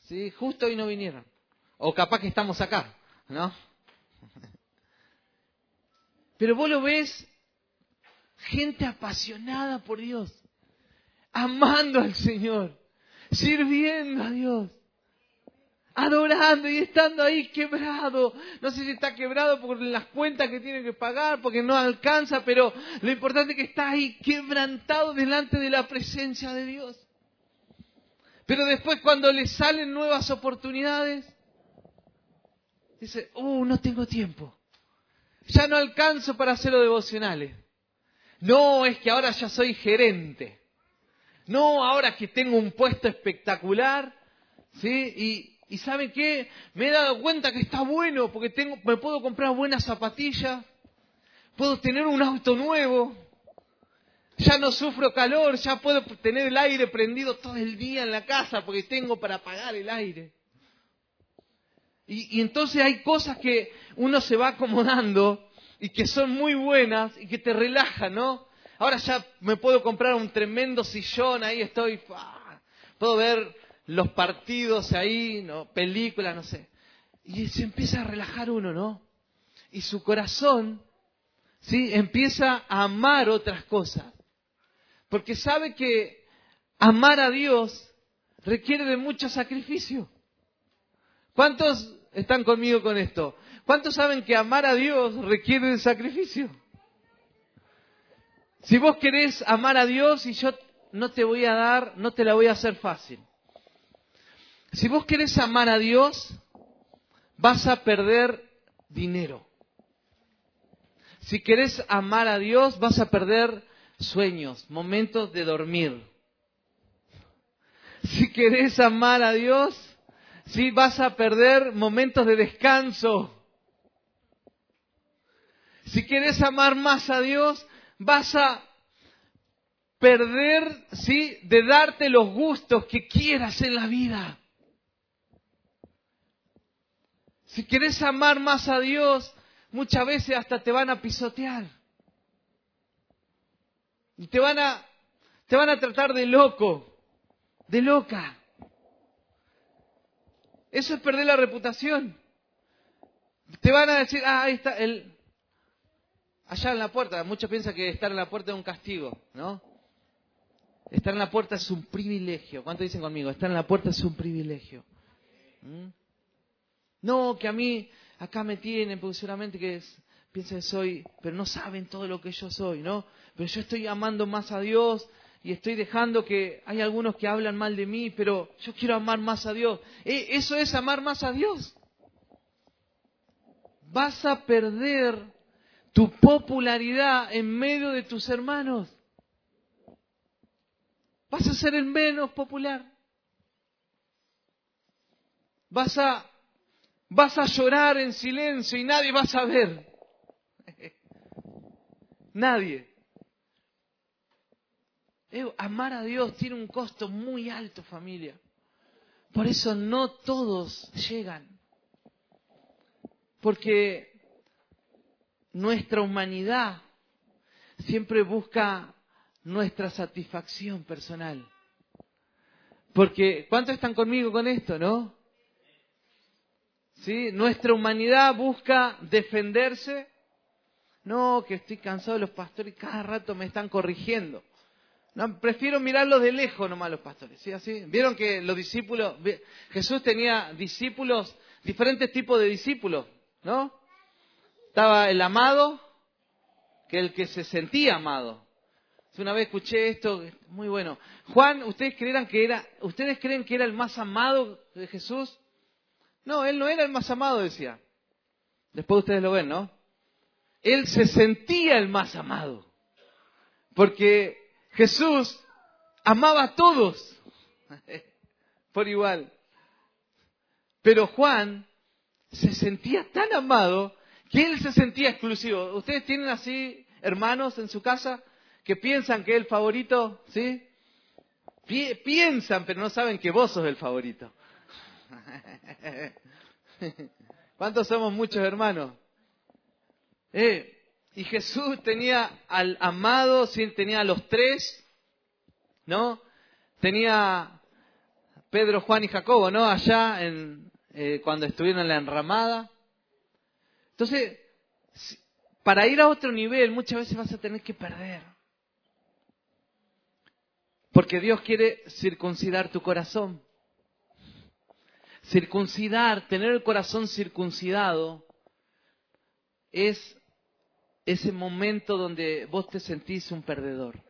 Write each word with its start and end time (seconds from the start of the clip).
¿sí? 0.00 0.30
Justo 0.32 0.66
hoy 0.66 0.76
no 0.76 0.86
vinieron. 0.86 1.24
O 1.78 1.94
capaz 1.94 2.20
que 2.20 2.28
estamos 2.28 2.60
acá, 2.60 2.94
¿no? 3.28 3.50
Pero 6.36 6.54
vos 6.54 6.68
lo 6.68 6.82
ves, 6.82 7.26
gente 8.44 8.84
apasionada 8.84 9.78
por 9.80 9.98
Dios, 9.98 10.32
amando 11.32 12.00
al 12.00 12.14
Señor, 12.14 12.78
sirviendo 13.30 14.22
a 14.22 14.30
Dios 14.30 14.70
adorando 15.94 16.68
y 16.68 16.78
estando 16.78 17.22
ahí 17.22 17.48
quebrado. 17.48 18.32
No 18.60 18.70
sé 18.70 18.84
si 18.84 18.90
está 18.90 19.14
quebrado 19.14 19.60
por 19.60 19.80
las 19.80 20.06
cuentas 20.06 20.48
que 20.48 20.60
tiene 20.60 20.82
que 20.82 20.92
pagar, 20.92 21.40
porque 21.40 21.62
no 21.62 21.76
alcanza, 21.76 22.44
pero 22.44 22.72
lo 23.00 23.10
importante 23.10 23.52
es 23.52 23.56
que 23.56 23.64
está 23.64 23.90
ahí 23.90 24.18
quebrantado 24.18 25.12
delante 25.14 25.58
de 25.58 25.70
la 25.70 25.86
presencia 25.88 26.52
de 26.52 26.66
Dios. 26.66 26.98
Pero 28.46 28.64
después 28.66 29.00
cuando 29.00 29.32
le 29.32 29.46
salen 29.46 29.92
nuevas 29.92 30.30
oportunidades, 30.30 31.24
dice, 33.00 33.30
oh, 33.34 33.64
no 33.64 33.78
tengo 33.78 34.06
tiempo. 34.06 34.56
Ya 35.48 35.66
no 35.66 35.76
alcanzo 35.76 36.36
para 36.36 36.52
hacer 36.52 36.72
los 36.72 36.82
devocionales. 36.82 37.54
No, 38.40 38.86
es 38.86 38.98
que 38.98 39.10
ahora 39.10 39.30
ya 39.30 39.48
soy 39.48 39.74
gerente. 39.74 40.60
No, 41.46 41.84
ahora 41.84 42.16
que 42.16 42.28
tengo 42.28 42.56
un 42.56 42.72
puesto 42.72 43.08
espectacular, 43.08 44.14
¿sí? 44.74 45.14
Y, 45.16 45.58
y 45.74 45.78
¿saben 45.78 46.10
qué? 46.12 46.48
Me 46.74 46.88
he 46.88 46.90
dado 46.90 47.20
cuenta 47.20 47.52
que 47.52 47.60
está 47.60 47.82
bueno 47.82 48.32
porque 48.32 48.50
tengo, 48.50 48.78
me 48.84 48.96
puedo 48.96 49.20
comprar 49.20 49.54
buenas 49.54 49.84
zapatillas, 49.84 50.64
puedo 51.56 51.78
tener 51.80 52.06
un 52.06 52.22
auto 52.22 52.56
nuevo, 52.56 53.14
ya 54.38 54.58
no 54.58 54.72
sufro 54.72 55.12
calor, 55.12 55.56
ya 55.56 55.76
puedo 55.76 56.02
tener 56.22 56.46
el 56.46 56.56
aire 56.56 56.86
prendido 56.86 57.36
todo 57.36 57.56
el 57.56 57.76
día 57.76 58.04
en 58.04 58.10
la 58.10 58.24
casa 58.24 58.64
porque 58.64 58.84
tengo 58.84 59.18
para 59.18 59.36
apagar 59.36 59.74
el 59.74 59.90
aire. 59.90 60.32
Y, 62.06 62.38
y 62.38 62.40
entonces 62.40 62.82
hay 62.82 63.02
cosas 63.02 63.38
que 63.38 63.72
uno 63.96 64.20
se 64.20 64.36
va 64.36 64.48
acomodando 64.48 65.49
y 65.80 65.88
que 65.88 66.06
son 66.06 66.30
muy 66.30 66.54
buenas 66.54 67.12
y 67.18 67.26
que 67.26 67.38
te 67.38 67.52
relajan, 67.52 68.14
¿no? 68.14 68.46
Ahora 68.78 68.98
ya 68.98 69.24
me 69.40 69.56
puedo 69.56 69.82
comprar 69.82 70.14
un 70.14 70.30
tremendo 70.30 70.84
sillón, 70.84 71.42
ahí 71.42 71.62
estoy, 71.62 72.00
puedo 72.98 73.16
ver 73.16 73.56
los 73.86 74.10
partidos 74.10 74.92
ahí, 74.92 75.42
¿no? 75.42 75.72
películas, 75.72 76.36
no 76.36 76.42
sé. 76.42 76.68
Y 77.24 77.48
se 77.48 77.62
empieza 77.62 78.02
a 78.02 78.04
relajar 78.04 78.50
uno, 78.50 78.72
¿no? 78.72 79.02
Y 79.70 79.80
su 79.80 80.02
corazón, 80.02 80.82
¿sí? 81.60 81.92
Empieza 81.92 82.64
a 82.68 82.84
amar 82.84 83.28
otras 83.28 83.64
cosas. 83.64 84.04
Porque 85.08 85.34
sabe 85.34 85.74
que 85.74 86.24
amar 86.78 87.20
a 87.20 87.30
Dios 87.30 87.92
requiere 88.44 88.84
de 88.84 88.96
mucho 88.96 89.28
sacrificio. 89.28 90.08
¿Cuántos 91.34 91.96
están 92.12 92.44
conmigo 92.44 92.82
con 92.82 92.96
esto? 92.96 93.36
¿Cuántos 93.64 93.94
saben 93.94 94.24
que 94.24 94.36
amar 94.36 94.66
a 94.66 94.74
Dios 94.74 95.14
requiere 95.24 95.68
de 95.68 95.78
sacrificio? 95.78 96.50
Si 98.62 98.78
vos 98.78 98.96
querés 98.96 99.42
amar 99.46 99.76
a 99.76 99.86
Dios 99.86 100.26
y 100.26 100.32
yo 100.32 100.52
no 100.92 101.12
te 101.12 101.24
voy 101.24 101.44
a 101.44 101.54
dar, 101.54 101.94
no 101.96 102.12
te 102.12 102.24
la 102.24 102.34
voy 102.34 102.46
a 102.46 102.52
hacer 102.52 102.76
fácil. 102.76 103.18
Si 104.72 104.88
vos 104.88 105.04
querés 105.04 105.36
amar 105.38 105.68
a 105.68 105.78
Dios, 105.78 106.34
vas 107.36 107.66
a 107.66 107.82
perder 107.82 108.42
dinero. 108.88 109.46
Si 111.20 111.40
querés 111.40 111.84
amar 111.88 112.28
a 112.28 112.38
Dios, 112.38 112.78
vas 112.78 112.98
a 112.98 113.10
perder 113.10 113.64
sueños, 113.98 114.68
momentos 114.70 115.32
de 115.32 115.44
dormir. 115.44 116.02
Si 118.02 118.32
querés 118.32 118.80
amar 118.80 119.22
a 119.22 119.32
Dios, 119.32 119.78
sí 120.46 120.70
vas 120.70 121.00
a 121.00 121.16
perder 121.16 121.72
momentos 121.72 122.26
de 122.26 122.36
descanso. 122.36 123.39
Si 125.92 126.06
querés 126.06 126.40
amar 126.40 126.76
más 126.76 127.10
a 127.10 127.20
Dios, 127.20 127.66
vas 127.98 128.34
a 128.36 128.62
perder, 129.98 130.86
sí, 130.92 131.36
de 131.42 131.64
darte 131.64 132.08
los 132.08 132.28
gustos 132.28 132.86
que 132.86 133.08
quieras 133.08 133.60
en 133.60 133.74
la 133.74 133.88
vida. 133.88 134.38
Si 137.46 137.64
quieres 137.64 138.00
amar 138.02 138.38
más 138.38 138.68
a 138.68 138.78
Dios, 138.78 139.34
muchas 139.72 140.06
veces 140.06 140.36
hasta 140.36 140.62
te 140.62 140.70
van 140.70 140.90
a 140.90 141.02
pisotear. 141.02 141.64
Y 144.16 144.28
te 144.28 144.38
van 144.38 144.60
a, 144.60 144.86
te 145.48 145.56
van 145.56 145.70
a 145.70 145.80
tratar 145.80 146.14
de 146.14 146.26
loco, 146.26 146.96
de 147.66 147.82
loca. 147.82 148.36
Eso 150.70 150.94
es 150.94 151.00
perder 151.00 151.26
la 151.26 151.36
reputación. 151.36 152.16
Te 153.60 153.72
van 153.72 153.90
a 153.90 153.98
decir, 153.98 154.22
ah, 154.24 154.42
ahí 154.42 154.54
está, 154.54 154.78
el, 154.78 155.16
allá 156.50 156.72
en 156.72 156.78
la 156.80 156.88
puerta. 156.88 157.22
Muchos 157.22 157.48
piensan 157.48 157.74
que 157.74 157.88
estar 157.88 158.10
en 158.10 158.16
la 158.16 158.28
puerta 158.28 158.50
es 158.50 158.56
un 158.56 158.64
castigo, 158.64 159.16
¿no? 159.34 159.62
Estar 160.90 161.12
en 161.12 161.20
la 161.20 161.30
puerta 161.30 161.54
es 161.54 161.70
un 161.70 161.84
privilegio. 161.84 162.64
¿Cuánto 162.64 162.82
dicen 162.82 163.00
conmigo? 163.00 163.30
Estar 163.30 163.48
en 163.48 163.54
la 163.54 163.66
puerta 163.66 163.90
es 163.90 164.00
un 164.02 164.14
privilegio. 164.14 164.84
¿Mm? 165.62 165.86
No, 167.02 167.38
que 167.38 167.46
a 167.46 167.52
mí 167.52 167.88
acá 168.18 168.42
me 168.42 168.56
tienen, 168.56 168.98
porque 168.98 169.14
seguramente 169.14 169.58
que 169.58 169.76
es, 169.76 170.02
piensan 170.32 170.58
que 170.58 170.62
soy, 170.62 171.04
pero 171.22 171.36
no 171.36 171.46
saben 171.46 171.86
todo 171.86 172.08
lo 172.08 172.20
que 172.20 172.32
yo 172.32 172.50
soy, 172.50 172.82
¿no? 172.82 173.04
Pero 173.36 173.48
yo 173.48 173.60
estoy 173.60 173.86
amando 173.86 174.26
más 174.26 174.50
a 174.50 174.58
Dios 174.58 175.08
y 175.44 175.52
estoy 175.52 175.76
dejando 175.76 176.24
que 176.24 176.62
hay 176.66 176.80
algunos 176.80 177.14
que 177.14 177.28
hablan 177.28 177.56
mal 177.56 177.76
de 177.76 177.86
mí, 177.86 178.10
pero 178.10 178.50
yo 178.58 178.74
quiero 178.74 178.96
amar 178.96 179.20
más 179.20 179.46
a 179.46 179.52
Dios. 179.52 179.78
E, 180.04 180.36
eso 180.36 180.56
es 180.56 180.74
amar 180.74 181.00
más 181.00 181.22
a 181.22 181.30
Dios. 181.30 181.76
Vas 183.92 184.24
a 184.24 184.44
perder 184.44 185.39
tu 185.92 186.10
popularidad 186.10 187.32
en 187.32 187.46
medio 187.50 187.90
de 187.90 188.02
tus 188.02 188.28
hermanos. 188.28 188.88
Vas 191.30 191.46
a 191.46 191.54
ser 191.54 191.74
el 191.74 191.84
menos 191.84 192.30
popular. 192.32 192.84
Vas 195.68 195.96
a 195.98 196.30
Vas 197.12 197.36
a 197.38 197.44
llorar 197.46 197.96
en 197.96 198.12
silencio 198.12 198.78
y 198.78 198.84
nadie 198.84 199.10
va 199.10 199.22
a 199.22 199.26
saber. 199.26 199.84
nadie. 202.32 202.88
Amar 205.58 205.92
a 205.92 206.02
Dios 206.04 206.36
tiene 206.36 206.54
un 206.54 206.68
costo 206.68 207.08
muy 207.08 207.50
alto, 207.50 207.82
familia. 207.82 208.38
Por 209.32 209.48
eso 209.48 209.74
no 209.74 210.12
todos 210.12 210.88
llegan. 211.08 211.48
Porque 213.40 214.09
nuestra 215.52 216.00
humanidad 216.00 216.82
siempre 217.78 218.22
busca 218.22 218.94
nuestra 219.44 219.90
satisfacción 219.90 220.84
personal. 220.84 221.46
Porque, 222.92 223.46
¿cuántos 223.48 223.74
están 223.74 223.94
conmigo 223.94 224.32
con 224.32 224.46
esto, 224.46 224.78
no? 224.78 225.14
¿Sí? 227.02 227.30
Nuestra 227.32 227.72
humanidad 227.72 228.34
busca 228.34 228.98
defenderse. 229.02 230.08
No, 231.04 231.44
que 231.46 231.54
estoy 231.54 231.78
cansado 231.78 232.14
de 232.14 232.20
los 232.20 232.30
pastores 232.30 232.74
cada 232.74 233.02
rato 233.02 233.34
me 233.34 233.46
están 233.46 233.68
corrigiendo. 233.68 234.42
No, 235.14 235.40
prefiero 235.40 235.80
mirarlos 235.80 236.22
de 236.22 236.30
lejos 236.30 236.68
nomás 236.68 236.90
los 236.90 237.00
pastores. 237.00 237.40
¿sí? 237.40 237.52
Así? 237.52 237.84
Vieron 237.86 238.14
que 238.14 238.42
los 238.42 238.54
discípulos, 238.54 239.16
Jesús 239.70 240.02
tenía 240.02 240.52
discípulos, 240.52 241.34
diferentes 241.64 242.12
tipos 242.12 242.38
de 242.38 242.46
discípulos, 242.46 243.06
¿no? 243.42 243.79
Estaba 244.70 245.10
el 245.10 245.20
amado, 245.20 245.80
que 246.88 247.00
el 247.00 247.12
que 247.12 247.26
se 247.26 247.42
sentía 247.42 247.96
amado. 247.96 248.46
Una 249.18 249.32
vez 249.32 249.46
escuché 249.46 249.88
esto, 249.88 250.24
muy 250.46 250.68
bueno. 250.68 250.96
Juan, 251.34 251.64
¿ustedes 251.64 251.96
creerán 251.96 252.28
que 252.28 252.44
era, 252.44 252.64
ustedes 252.82 253.18
creen 253.18 253.44
que 253.44 253.56
era 253.56 253.64
el 253.64 253.72
más 253.72 253.98
amado 253.98 254.60
de 254.76 254.86
Jesús? 254.86 255.36
No, 256.24 256.44
él 256.44 256.56
no 256.56 256.68
era 256.68 256.84
el 256.84 256.92
más 256.92 257.10
amado, 257.10 257.40
decía. 257.40 257.80
Después 258.72 259.00
ustedes 259.00 259.20
lo 259.20 259.32
ven, 259.32 259.48
¿no? 259.48 259.68
Él 260.62 260.86
se 260.86 261.06
sentía 261.06 261.78
el 261.78 261.88
más 261.88 262.14
amado. 262.14 262.64
Porque 263.74 264.38
Jesús 264.70 265.36
amaba 266.04 266.44
a 266.44 266.54
todos 266.54 267.20
por 268.72 268.86
igual. 268.86 269.32
Pero 270.80 271.08
Juan 271.08 271.66
se 272.30 272.54
sentía 272.54 273.10
tan 273.10 273.34
amado 273.34 273.96
que 274.30 274.46
él 274.46 274.60
se 274.60 274.72
sentía 274.72 275.10
exclusivo. 275.10 275.74
¿Ustedes 275.74 276.06
tienen 276.06 276.28
así 276.28 276.86
hermanos 277.02 277.58
en 277.58 277.68
su 277.68 277.82
casa 277.82 278.22
que 278.64 278.76
piensan 278.76 279.24
que 279.24 279.32
es 279.32 279.38
el 279.38 279.46
favorito? 279.46 280.22
¿Sí? 280.28 280.66
piensan, 282.04 282.64
pero 282.64 282.80
no 282.80 282.90
saben 282.90 283.18
que 283.18 283.30
vos 283.30 283.52
sos 283.52 283.64
el 283.64 283.76
favorito. 283.76 284.32
¿Cuántos 287.56 287.86
somos 287.86 288.12
muchos 288.12 288.42
hermanos? 288.42 288.92
Eh, 290.32 290.78
y 291.14 291.24
Jesús 291.24 291.82
tenía 291.82 292.30
al 292.48 292.76
amado, 292.80 293.48
tenía 293.76 294.00
a 294.00 294.04
los 294.04 294.28
tres, 294.28 294.84
¿no? 295.86 296.20
Tenía 296.80 297.60
Pedro, 298.50 298.80
Juan 298.80 299.04
y 299.04 299.08
Jacobo, 299.08 299.50
¿no? 299.50 299.64
Allá 299.64 300.24
en, 300.24 300.72
eh, 300.92 301.20
cuando 301.22 301.46
estuvieron 301.46 301.82
en 301.82 301.88
la 301.88 301.96
enramada. 301.96 302.70
Entonces, 304.00 304.38
para 305.62 305.86
ir 305.86 306.00
a 306.00 306.08
otro 306.08 306.32
nivel 306.32 306.70
muchas 306.70 307.00
veces 307.00 307.18
vas 307.18 307.30
a 307.34 307.38
tener 307.38 307.60
que 307.60 307.74
perder. 307.74 308.22
Porque 310.90 311.20
Dios 311.20 311.42
quiere 311.42 311.82
circuncidar 311.86 312.70
tu 312.70 312.80
corazón. 312.80 313.42
Circuncidar, 315.24 316.26
tener 316.28 316.50
el 316.50 316.62
corazón 316.62 317.06
circuncidado, 317.08 318.24
es 319.70 320.16
ese 321.04 321.30
momento 321.30 321.98
donde 321.98 322.46
vos 322.46 322.70
te 322.70 322.80
sentís 322.80 323.30
un 323.30 323.42
perdedor. 323.42 324.00